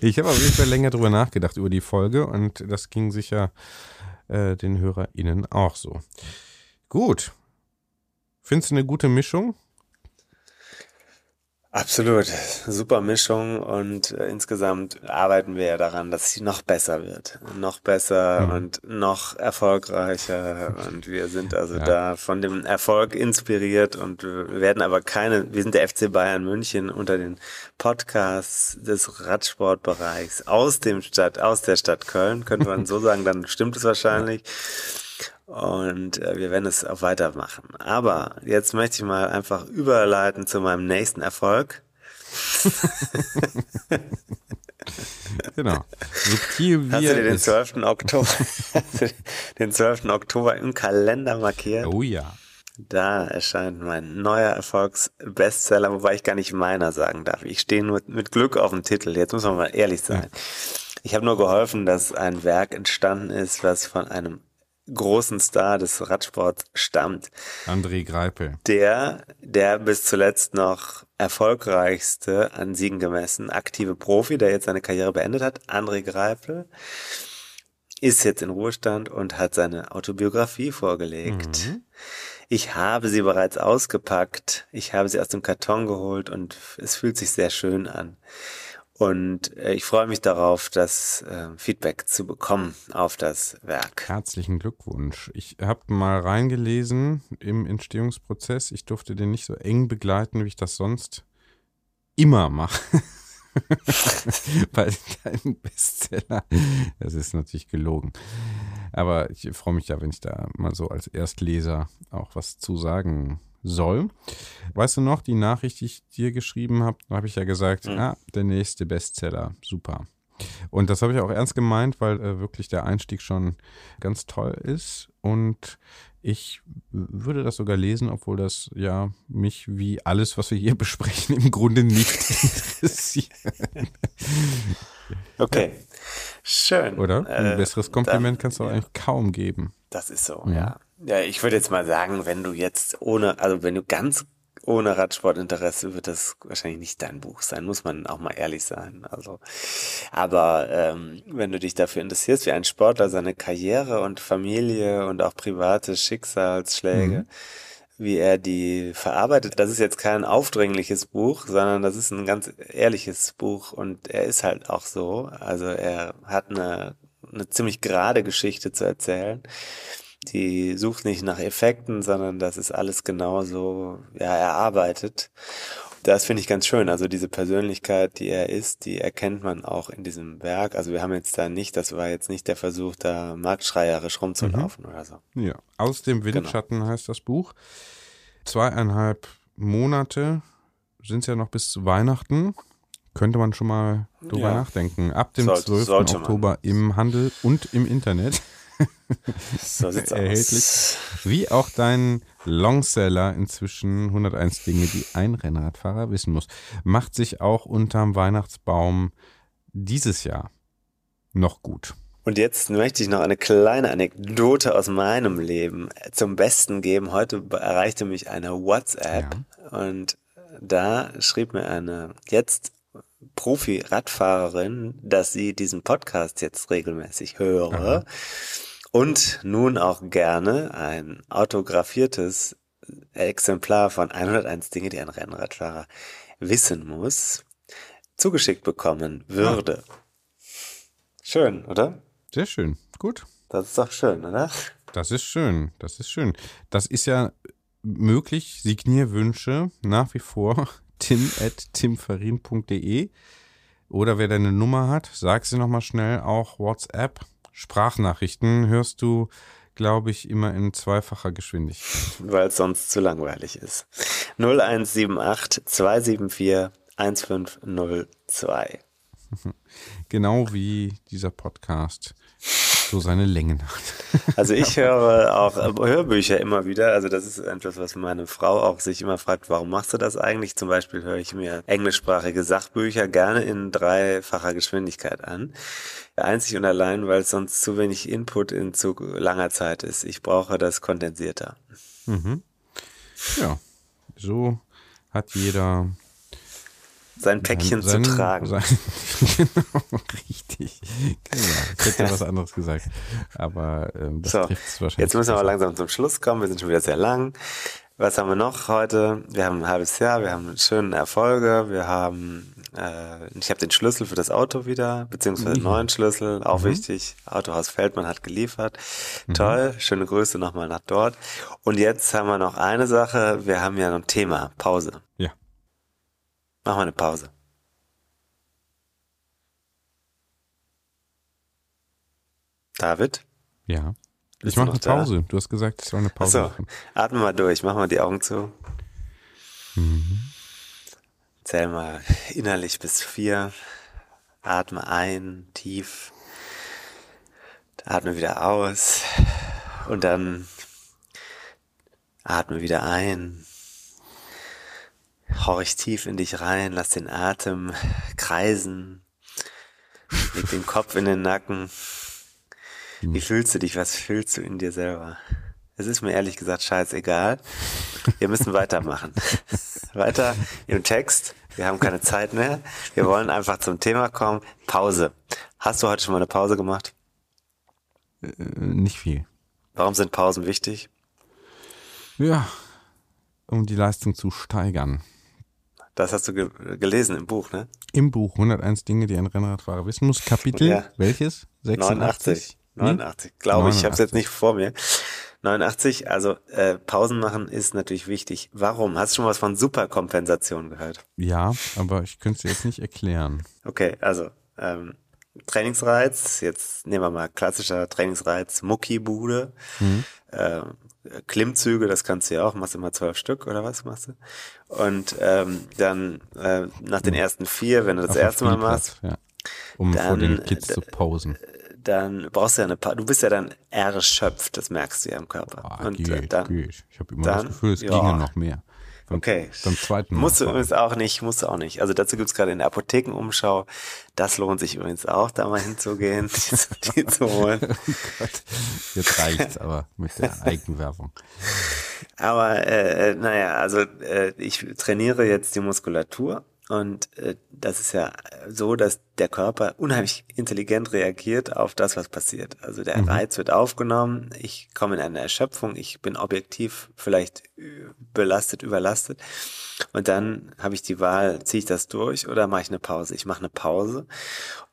[0.00, 3.52] Ich habe auf jeden Fall länger drüber nachgedacht über die Folge und das ging sicher
[4.28, 6.00] äh, den HörerInnen auch so.
[6.88, 7.32] Gut.
[8.42, 9.54] Findest du eine gute Mischung?
[11.78, 12.26] Absolut.
[12.66, 17.38] Super Mischung und äh, insgesamt arbeiten wir ja daran, dass sie noch besser wird.
[17.56, 18.52] Noch besser mhm.
[18.52, 20.74] und noch erfolgreicher.
[20.88, 21.84] Und wir sind also ja.
[21.84, 26.44] da von dem Erfolg inspiriert und wir werden aber keine, wir sind der FC Bayern
[26.44, 27.38] München unter den
[27.78, 33.46] Podcasts des Radsportbereichs aus dem Stadt, aus der Stadt Köln, könnte man so sagen, dann
[33.46, 34.42] stimmt es wahrscheinlich.
[35.48, 37.64] Und äh, wir werden es auch weitermachen.
[37.78, 41.82] Aber jetzt möchte ich mal einfach überleiten zu meinem nächsten Erfolg.
[45.56, 45.86] genau.
[46.12, 47.76] Subtil wie Hast du dir den 12.
[47.82, 48.28] Oktober,
[49.58, 50.04] den 12.
[50.04, 51.86] Oktober im Kalender markiert?
[51.86, 52.36] Oh ja.
[52.76, 57.42] Da erscheint mein neuer Erfolgsbestseller, wobei ich gar nicht meiner sagen darf.
[57.42, 59.16] Ich stehe nur mit Glück auf dem Titel.
[59.16, 60.28] Jetzt muss man mal ehrlich sein.
[60.30, 60.38] Ja.
[61.04, 64.40] Ich habe nur geholfen, dass ein Werk entstanden ist, was von einem
[64.92, 67.30] großen Star des Radsports stammt.
[67.66, 68.58] André Greipel.
[68.66, 75.12] Der, der bis zuletzt noch erfolgreichste an Siegen gemessen, aktive Profi, der jetzt seine Karriere
[75.12, 76.68] beendet hat, André Greipel,
[78.00, 81.66] ist jetzt in Ruhestand und hat seine Autobiografie vorgelegt.
[81.66, 81.82] Mhm.
[82.48, 84.68] Ich habe sie bereits ausgepackt.
[84.72, 88.16] Ich habe sie aus dem Karton geholt und es fühlt sich sehr schön an.
[88.98, 94.08] Und äh, ich freue mich darauf, das äh, Feedback zu bekommen auf das Werk.
[94.08, 95.30] Herzlichen Glückwunsch.
[95.34, 98.72] Ich habe mal reingelesen im Entstehungsprozess.
[98.72, 101.24] Ich durfte den nicht so eng begleiten, wie ich das sonst
[102.16, 103.00] immer mache.
[104.72, 104.90] Bei
[105.22, 106.44] deinem Bestseller.
[106.98, 108.12] Das ist natürlich gelogen.
[108.92, 112.76] Aber ich freue mich ja, wenn ich da mal so als Erstleser auch was zu
[112.76, 114.08] sagen soll.
[114.74, 117.86] Weißt du noch, die Nachricht, die ich dir geschrieben habe, da habe ich ja gesagt,
[117.86, 117.98] mhm.
[117.98, 120.06] ah, der nächste Bestseller, super.
[120.70, 123.56] Und das habe ich auch ernst gemeint, weil äh, wirklich der Einstieg schon
[124.00, 125.08] ganz toll ist.
[125.20, 125.78] Und
[126.22, 131.36] ich würde das sogar lesen, obwohl das ja mich wie alles, was wir hier besprechen,
[131.36, 133.32] im Grunde nicht interessiert.
[135.38, 135.72] Okay,
[136.42, 136.98] schön.
[136.98, 137.26] Oder?
[137.26, 138.70] Ein äh, besseres Kompliment kannst du ja.
[138.70, 139.72] eigentlich kaum geben.
[139.90, 140.52] Das ist so, ja.
[140.52, 140.80] ja.
[141.04, 144.26] Ja, ich würde jetzt mal sagen, wenn du jetzt ohne, also wenn du ganz
[144.64, 149.06] ohne Radsportinteresse wird das wahrscheinlich nicht dein Buch sein, muss man auch mal ehrlich sein.
[149.08, 149.40] Also,
[150.10, 155.22] aber ähm, wenn du dich dafür interessierst, wie ein Sportler seine Karriere und Familie und
[155.22, 157.26] auch private Schicksalsschläge, mhm.
[157.96, 162.52] wie er die verarbeitet, das ist jetzt kein aufdringliches Buch, sondern das ist ein ganz
[162.68, 165.30] ehrliches Buch und er ist halt auch so.
[165.40, 166.96] Also er hat eine,
[167.32, 169.42] eine ziemlich gerade Geschichte zu erzählen
[170.32, 175.30] die sucht nicht nach Effekten, sondern das ist alles genauso ja, erarbeitet.
[176.02, 176.88] Das finde ich ganz schön.
[176.88, 180.74] Also diese Persönlichkeit, die er ist, die erkennt man auch in diesem Werk.
[180.74, 184.84] Also wir haben jetzt da nicht, das war jetzt nicht der Versuch, da marktschreierisch rumzulaufen
[184.84, 184.90] mhm.
[184.90, 185.18] oder so.
[185.34, 186.36] Ja, aus dem genau.
[186.36, 186.90] Windschatten genau.
[186.90, 187.52] heißt das Buch.
[188.44, 190.42] Zweieinhalb Monate
[191.02, 192.54] sind es ja noch bis zu Weihnachten.
[193.14, 194.54] Könnte man schon mal drüber ja.
[194.54, 195.12] nachdenken.
[195.12, 195.84] Ab dem sollte, 12.
[195.84, 196.58] Sollte Oktober man.
[196.62, 198.40] im Handel und im Internet.
[199.60, 200.58] So sieht's erhältlich.
[200.58, 200.98] Aus.
[201.24, 206.46] Wie auch dein Longseller inzwischen 101 Dinge, die ein Rennradfahrer wissen muss.
[206.84, 209.12] Macht sich auch unterm Weihnachtsbaum
[209.72, 210.50] dieses Jahr
[211.32, 211.94] noch gut.
[212.24, 217.12] Und jetzt möchte ich noch eine kleine Anekdote aus meinem Leben zum Besten geben.
[217.12, 219.34] Heute erreichte mich eine WhatsApp
[219.72, 219.78] ja.
[219.78, 220.18] und
[220.60, 222.72] da schrieb mir eine jetzt
[223.34, 227.72] Profi-Radfahrerin, dass sie diesen Podcast jetzt regelmäßig höre.
[227.72, 228.04] Aha
[228.90, 232.56] und nun auch gerne ein autografiertes
[233.12, 235.86] Exemplar von 101 Dinge, die ein Rennradfahrer
[236.38, 237.44] wissen muss,
[238.16, 239.84] zugeschickt bekommen würde.
[239.86, 239.94] Ja.
[241.22, 242.02] Schön, oder?
[242.32, 242.78] Sehr schön.
[242.98, 243.26] Gut.
[243.48, 244.50] Das ist doch schön, oder?
[244.92, 245.72] Das ist schön.
[245.78, 246.32] Das ist schön.
[246.70, 247.32] Das ist ja
[247.82, 248.62] möglich.
[248.62, 253.10] Signierwünsche nach wie vor tim at timfarin.de
[253.88, 257.20] oder wer deine Nummer hat, sag sie nochmal schnell auch WhatsApp
[257.58, 259.28] Sprachnachrichten hörst du,
[259.74, 262.14] glaube ich, immer in zweifacher Geschwindigkeit.
[262.20, 263.88] Weil es sonst zu langweilig ist.
[264.38, 268.78] 0178 274 1502.
[270.08, 272.14] Genau wie dieser Podcast
[272.90, 273.82] so seine Längen hat.
[274.36, 276.92] Also ich höre auch Hörbücher immer wieder.
[276.92, 280.16] Also das ist etwas, was meine Frau auch sich immer fragt, warum machst du das
[280.16, 280.56] eigentlich?
[280.56, 285.52] Zum Beispiel höre ich mir englischsprachige Sachbücher gerne in dreifacher Geschwindigkeit an.
[286.16, 290.04] Einzig und allein, weil es sonst zu wenig Input in zu langer Zeit ist.
[290.04, 291.56] Ich brauche das kondensierter.
[292.06, 292.42] Mhm.
[293.40, 293.58] Ja,
[294.16, 294.58] so
[295.10, 295.88] hat jeder
[297.18, 298.46] sein Päckchen sein, zu tragen.
[298.46, 298.62] Sein,
[299.36, 300.80] genau, richtig.
[301.30, 301.42] Genau.
[301.78, 302.84] Ich hätte was anderes gesagt.
[303.34, 304.98] Aber ähm, das so, trifft es wahrscheinlich.
[304.98, 306.40] Jetzt müssen wir aber langsam zum Schluss kommen.
[306.40, 307.34] Wir sind schon wieder sehr lang.
[308.00, 309.24] Was haben wir noch heute?
[309.28, 313.72] Wir haben ein halbes Jahr, wir haben schöne Erfolge, wir haben, äh, ich habe den
[313.72, 316.66] Schlüssel für das Auto wieder, beziehungsweise einen neuen Schlüssel, auch mhm.
[316.66, 317.16] wichtig.
[317.26, 318.78] Autohaus Feldmann hat geliefert.
[319.26, 319.34] Mhm.
[319.34, 321.18] Toll, schöne Grüße nochmal nach dort.
[321.64, 324.92] Und jetzt haben wir noch eine Sache, wir haben ja noch ein Thema, Pause.
[326.68, 327.30] Machen wir eine Pause.
[332.76, 333.24] David?
[333.64, 333.94] Ja.
[334.42, 335.22] Ich mache eine Pause.
[335.22, 335.24] Da?
[335.28, 336.66] Du hast gesagt, ich soll eine Pause Achso, machen.
[336.92, 338.52] Atme mal durch, mach mal die Augen zu.
[339.76, 340.20] Mhm.
[341.42, 342.02] Zähl mal
[342.34, 343.50] innerlich bis vier.
[344.42, 346.12] Atme ein, tief.
[347.86, 349.04] Atme wieder aus.
[349.88, 350.46] Und dann
[352.24, 353.46] atme wieder ein.
[355.46, 357.72] Horch tief in dich rein, lass den Atem
[358.16, 359.02] kreisen.
[360.34, 361.70] Leg den Kopf in den Nacken.
[363.00, 363.20] Wie hm.
[363.20, 363.76] fühlst du dich?
[363.76, 365.18] Was fühlst du in dir selber?
[365.76, 367.38] Es ist mir ehrlich gesagt scheißegal.
[368.18, 369.12] Wir müssen weitermachen.
[369.94, 370.34] Weiter
[370.66, 371.34] im Text.
[371.54, 372.60] Wir haben keine Zeit mehr.
[372.94, 374.40] Wir wollen einfach zum Thema kommen.
[374.66, 375.12] Pause.
[375.58, 376.94] Hast du heute schon mal eine Pause gemacht?
[378.22, 379.26] Äh, nicht viel.
[379.74, 380.88] Warum sind Pausen wichtig?
[382.16, 382.48] Ja,
[383.46, 385.02] um die Leistung zu steigern.
[385.98, 387.66] Das hast du ge gelesen im Buch, ne?
[387.92, 390.24] Im Buch 101 Dinge, die ein Rennradfahrer wissen muss.
[390.24, 390.84] Kapitel ja.
[390.96, 391.48] welches?
[391.64, 392.56] 86?
[392.76, 393.36] 89, hm?
[393.40, 393.78] glaube ich.
[393.78, 394.72] Ich habe es jetzt nicht vor mir.
[395.42, 398.48] 89, also äh, Pausen machen ist natürlich wichtig.
[398.52, 398.96] Warum?
[398.96, 401.04] Hast du schon was von Superkompensation gehört?
[401.16, 403.42] Ja, aber ich könnte es jetzt nicht erklären.
[403.64, 404.94] Okay, also ähm,
[405.46, 410.04] Trainingsreiz, jetzt nehmen wir mal klassischer Trainingsreiz, Muckibude, mhm.
[410.30, 410.60] äh,
[411.26, 414.12] Klimmzüge, das kannst du ja auch, machst du mal zwölf Stück oder was machst du?
[414.68, 419.00] Und ähm, dann äh, nach den ersten vier, wenn du das Auf erste Mal machst,
[419.02, 419.16] ja.
[419.76, 421.38] um dann, vor den Kids äh, zu pausen
[421.88, 425.16] dann brauchst du ja eine pa du bist ja dann erschöpft, das merkst du ja
[425.16, 425.64] im Körper.
[425.64, 426.84] Ah, und geht, äh, dann, geht.
[426.90, 427.90] Ich habe immer dann, das Gefühl, es ja.
[427.90, 428.62] ginge noch mehr.
[429.08, 429.50] Beim, okay.
[429.64, 430.20] Beim zweiten Mal.
[430.20, 431.80] Musst du übrigens auch nicht, musst du auch nicht.
[431.80, 433.66] Also dazu gibt's gerade in der Apothekenumschau.
[434.16, 436.30] Das lohnt sich übrigens auch, da mal hinzugehen,
[436.84, 437.60] die, die zu holen.
[437.70, 438.42] oh Gott.
[438.94, 441.12] Jetzt reicht's aber mit der Eigenwerbung.
[442.16, 448.12] Aber äh, naja, also äh, ich trainiere jetzt die Muskulatur und äh, das ist ja
[448.46, 452.56] so, dass der Körper unheimlich intelligent reagiert auf das, was passiert.
[452.62, 453.08] Also der mhm.
[453.08, 457.42] Reiz wird aufgenommen, ich komme in eine Erschöpfung, ich bin objektiv vielleicht
[458.12, 459.20] belastet, überlastet.
[459.92, 463.14] Und dann habe ich die Wahl, ziehe ich das durch oder mache ich eine Pause?
[463.14, 464.06] Ich mache eine Pause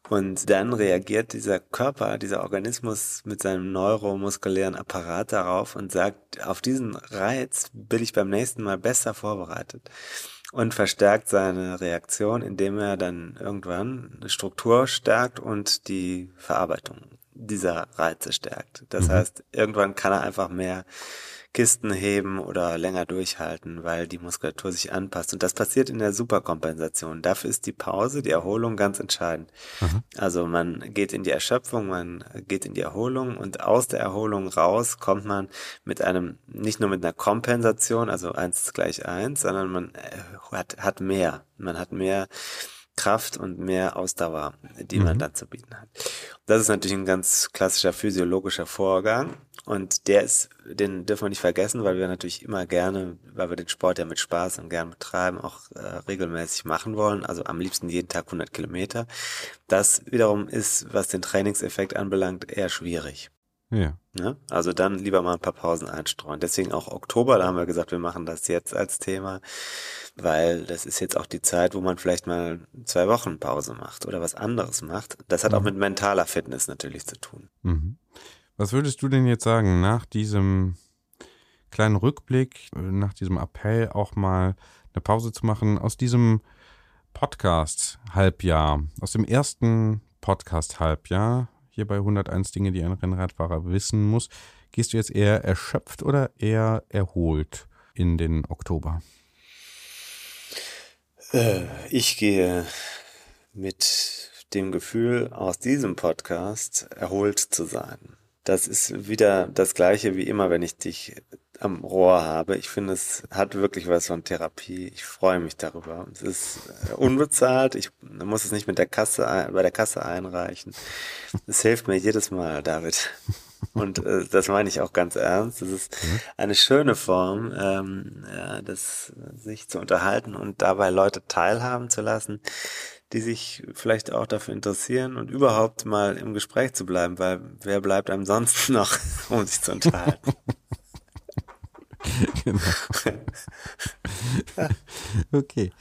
[0.09, 6.61] und dann reagiert dieser Körper, dieser Organismus mit seinem neuromuskulären Apparat darauf und sagt, auf
[6.61, 9.89] diesen Reiz bin ich beim nächsten Mal besser vorbereitet
[10.55, 17.01] und verstärkt seine Reaktion, indem er dann irgendwann eine Struktur stärkt und die Verarbeitung
[17.33, 18.85] dieser Reize stärkt.
[18.87, 19.11] Das mhm.
[19.11, 20.85] heißt, irgendwann kann er einfach mehr
[21.55, 25.31] Kisten heben oder länger durchhalten, weil die Muskulatur sich anpasst.
[25.31, 27.21] Und das passiert in der Superkompensation.
[27.21, 29.53] Dafür ist die Pause, die Erholung ganz entscheidend.
[29.79, 30.03] Mhm.
[30.17, 34.49] Also man geht in die Erschöpfung, man geht in die Erholung und aus der Erholung
[34.49, 35.47] raus kommt man
[35.85, 40.75] mit einem, nicht nur mit einer Kompensation, also eins gleich eins, sondern man äh, hat,
[40.77, 41.45] hat mehr.
[41.57, 42.27] Man hat mehr
[42.95, 45.05] Kraft und mehr Ausdauer, die mhm.
[45.05, 45.89] man dann zu bieten hat.
[46.45, 51.41] Das ist natürlich ein ganz klassischer physiologischer Vorgang und der ist, den dürfen wir nicht
[51.41, 54.91] vergessen, weil wir natürlich immer gerne, weil wir den Sport ja mit Spaß und gern
[54.91, 59.07] betreiben, auch äh, regelmäßig machen wollen, also am liebsten jeden Tag 100 Kilometer.
[59.67, 63.31] Das wiederum ist, was den Trainingseffekt anbelangt, eher schwierig.
[63.72, 63.97] Ja.
[64.13, 64.38] Ne?
[64.49, 66.39] Also dann lieber mal ein paar Pausen einstreuen.
[66.39, 69.41] Deswegen auch Oktober, da haben wir gesagt, wir machen das jetzt als Thema,
[70.16, 74.05] weil das ist jetzt auch die Zeit, wo man vielleicht mal zwei Wochen Pause macht
[74.05, 75.18] oder was anderes macht.
[75.28, 75.57] Das hat mhm.
[75.57, 77.49] auch mit mentaler Fitness natürlich zu tun.
[77.63, 77.97] Mhm.
[78.57, 80.78] Was würdest du denn jetzt sagen, nach diesem
[81.72, 84.55] kleinen Rückblick, nach diesem Appell auch mal
[84.93, 86.41] eine Pause zu machen, aus diesem
[87.13, 94.30] Podcast-Halbjahr, aus dem ersten Podcast-Halbjahr, hier bei 101 Dinge, die ein Rennradfahrer wissen muss.
[94.71, 99.01] Gehst du jetzt eher erschöpft oder eher erholt in den Oktober?
[101.34, 102.65] Äh, ich gehe
[103.53, 107.99] mit dem Gefühl, aus diesem Podcast erholt zu sein.
[108.45, 111.15] Das ist wieder das gleiche wie immer, wenn ich dich
[111.61, 112.57] am Rohr habe.
[112.57, 114.87] Ich finde, es hat wirklich was von Therapie.
[114.87, 116.07] Ich freue mich darüber.
[116.11, 117.75] Es ist äh, unbezahlt.
[117.75, 120.73] Ich muss es nicht mit der Kasse bei der Kasse einreichen.
[121.47, 123.11] Es hilft mir jedes Mal, David.
[123.73, 125.61] Und äh, das meine ich auch ganz ernst.
[125.61, 125.97] Es ist
[126.37, 132.39] eine schöne Form, ähm, ja, das, sich zu unterhalten und dabei Leute teilhaben zu lassen,
[133.13, 137.81] die sich vielleicht auch dafür interessieren und überhaupt mal im Gespräch zu bleiben, weil wer
[137.81, 138.97] bleibt einem sonst noch,
[139.29, 140.33] um sich zu unterhalten?
[142.43, 142.59] genau.
[145.31, 145.71] okay.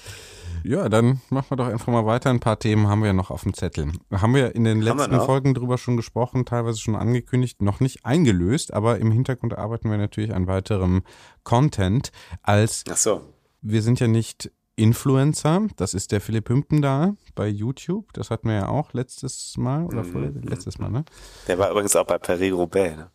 [0.63, 2.31] Ja, dann machen wir doch einfach mal weiter.
[2.31, 3.93] Ein paar Themen haben wir ja noch auf dem Zettel.
[4.11, 8.73] Haben wir in den letzten Folgen drüber schon gesprochen, teilweise schon angekündigt, noch nicht eingelöst,
[8.73, 11.03] aber im Hintergrund arbeiten wir natürlich an weiterem
[11.43, 12.13] Content
[12.43, 13.35] als Ach so.
[13.61, 18.49] wir sind ja nicht Influencer, das ist der Philipp Hümpen da bei YouTube, das hatten
[18.49, 20.43] wir ja auch letztes Mal oder mhm.
[20.43, 21.05] letztes Mal, ne?
[21.47, 23.11] Der war übrigens auch bei Paris-Roubaix, ne?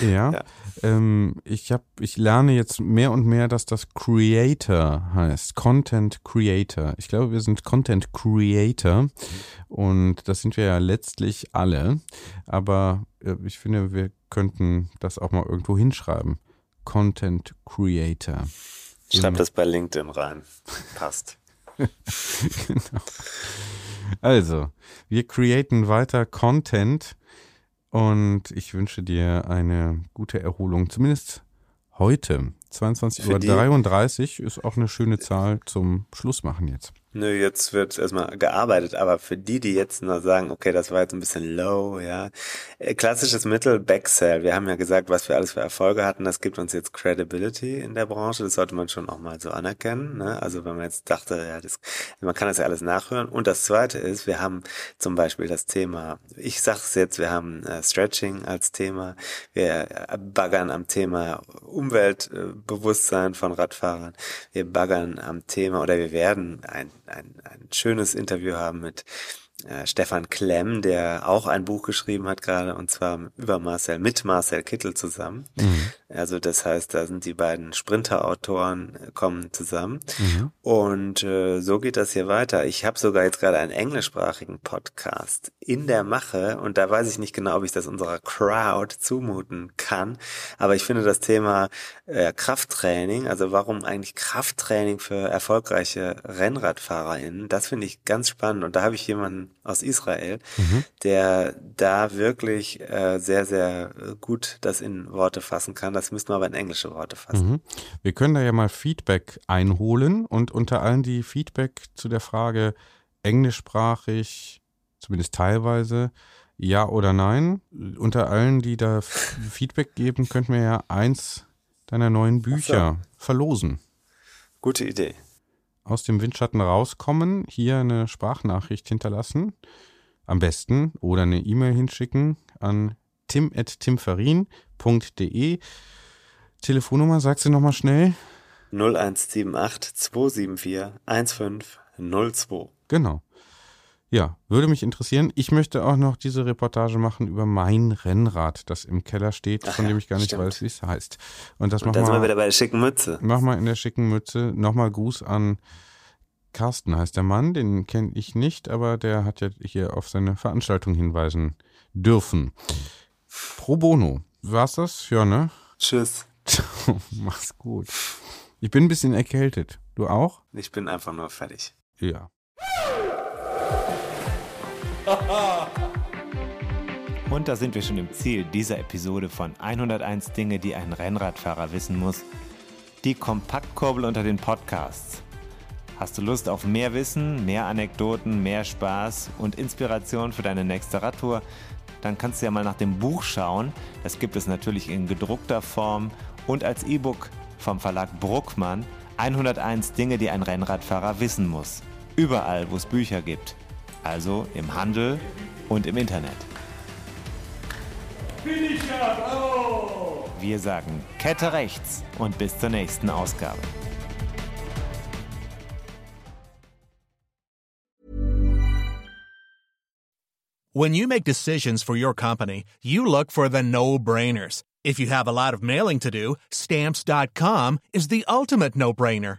[0.00, 0.44] Ja, ja.
[0.82, 6.94] Ähm, ich habe, ich lerne jetzt mehr und mehr, dass das Creator heißt, Content Creator.
[6.98, 9.10] Ich glaube, wir sind Content Creator mhm.
[9.68, 12.00] und das sind wir ja letztlich alle,
[12.46, 16.38] aber äh, ich finde, wir könnten das auch mal irgendwo hinschreiben.
[16.84, 18.44] Content Creator.
[19.20, 20.42] Schreib das bei LinkedIn rein.
[20.94, 21.38] Passt.
[21.76, 23.02] genau.
[24.20, 24.70] Also,
[25.08, 27.16] wir createn weiter Content
[27.90, 31.42] und ich wünsche dir eine gute Erholung, zumindest
[31.98, 32.52] heute.
[32.72, 36.92] 22.33 Uhr ist auch eine schöne Zahl zum Schlussmachen jetzt.
[37.16, 41.00] Nö, jetzt wird erstmal gearbeitet, aber für die, die jetzt nur sagen, okay, das war
[41.02, 42.30] jetzt ein bisschen low, ja.
[42.80, 44.42] Äh, klassisches Mittel, Backsell.
[44.42, 47.78] Wir haben ja gesagt, was wir alles für Erfolge hatten, das gibt uns jetzt Credibility
[47.78, 50.42] in der Branche, das sollte man schon auch mal so anerkennen, ne?
[50.42, 51.78] Also wenn man jetzt dachte, ja, das,
[52.20, 53.28] man kann das ja alles nachhören.
[53.28, 54.64] Und das zweite ist, wir haben
[54.98, 59.14] zum Beispiel das Thema, ich sag's jetzt, wir haben äh, Stretching als Thema,
[59.52, 64.14] wir äh, baggern am Thema Umweltbewusstsein von Radfahrern,
[64.52, 69.04] wir baggern am Thema oder wir werden ein ein, ein schönes Interview haben mit
[69.66, 74.24] äh, Stefan Klemm, der auch ein Buch geschrieben hat gerade, und zwar über Marcel, mit
[74.24, 75.46] Marcel Kittel zusammen.
[75.56, 75.92] Mhm.
[76.14, 80.00] Also das heißt, da sind die beiden Sprinter-Autoren äh, kommen zusammen.
[80.18, 80.50] Mhm.
[80.62, 82.64] Und äh, so geht das hier weiter.
[82.66, 87.18] Ich habe sogar jetzt gerade einen englischsprachigen Podcast in der Mache und da weiß ich
[87.18, 90.18] nicht genau, ob ich das unserer Crowd zumuten kann.
[90.58, 91.68] Aber ich finde das Thema
[92.06, 98.64] äh, Krafttraining, also warum eigentlich Krafttraining für erfolgreiche RennradfahrerInnen, das finde ich ganz spannend.
[98.64, 100.84] Und da habe ich jemanden aus Israel, mhm.
[101.02, 105.94] der da wirklich äh, sehr, sehr gut das in Worte fassen kann.
[105.94, 107.50] Das müssen wir aber in englische Worte fassen.
[107.50, 107.60] Mhm.
[108.02, 112.74] Wir können da ja mal Feedback einholen und unter allen die Feedback zu der Frage
[113.22, 114.60] englischsprachig,
[115.00, 116.12] zumindest teilweise,
[116.58, 117.62] ja oder nein.
[117.98, 121.46] Unter allen, die da Feedback geben, könnten wir ja eins
[121.86, 123.08] deiner neuen Bücher so.
[123.16, 123.80] verlosen.
[124.60, 125.14] Gute Idee
[125.84, 129.52] aus dem Windschatten rauskommen, hier eine Sprachnachricht hinterlassen.
[130.26, 132.94] Am besten oder eine E-Mail hinschicken an
[133.28, 135.58] tim.timferin.de.
[136.62, 138.14] Telefonnummer, sagst du nochmal schnell?
[138.72, 142.70] 0178 274 1502.
[142.88, 143.22] Genau.
[144.14, 145.32] Ja, würde mich interessieren.
[145.34, 149.88] Ich möchte auch noch diese Reportage machen über mein Rennrad, das im Keller steht, von
[149.88, 150.44] dem ich gar nicht stimmt.
[150.44, 151.18] weiß, wie es heißt.
[151.58, 152.12] Und das machen wir.
[152.12, 153.18] wir wieder bei der schicken Mütze.
[153.22, 154.52] Mach mal in der schicken Mütze.
[154.54, 155.58] Nochmal Gruß an
[156.52, 160.36] Carsten heißt der Mann, den kenne ich nicht, aber der hat ja hier auf seine
[160.36, 161.56] Veranstaltung hinweisen
[161.92, 162.52] dürfen.
[163.56, 164.20] Pro Bono.
[164.42, 165.10] War's das?
[165.10, 165.50] Ja, ne?
[165.76, 166.26] Tschüss.
[167.10, 167.88] Mach's gut.
[168.60, 169.80] Ich bin ein bisschen erkältet.
[169.96, 170.42] Du auch?
[170.52, 171.74] Ich bin einfach nur fertig.
[171.98, 172.30] Ja.
[177.30, 181.72] Und da sind wir schon im Ziel dieser Episode von 101 Dinge, die ein Rennradfahrer
[181.72, 182.22] wissen muss.
[183.04, 185.22] Die Kompaktkurbel unter den Podcasts.
[185.98, 191.02] Hast du Lust auf mehr Wissen, mehr Anekdoten, mehr Spaß und Inspiration für deine nächste
[191.02, 191.42] Radtour?
[192.00, 193.72] Dann kannst du ja mal nach dem Buch schauen.
[194.02, 196.10] Das gibt es natürlich in gedruckter Form
[196.46, 198.84] und als E-Book vom Verlag Bruckmann.
[199.16, 201.82] 101 Dinge, die ein Rennradfahrer wissen muss.
[202.16, 203.54] Überall, wo es Bücher gibt
[204.04, 205.18] also im Handel
[205.68, 206.36] und im Internet.
[210.40, 213.58] Wir sagen Kette rechts und bis zur nächsten Ausgabe.
[220.76, 224.64] When you make decisions for your company, you look for the no-brainers.
[224.82, 229.38] If you have a lot of mailing to do, stamps.com is the ultimate no-brainer.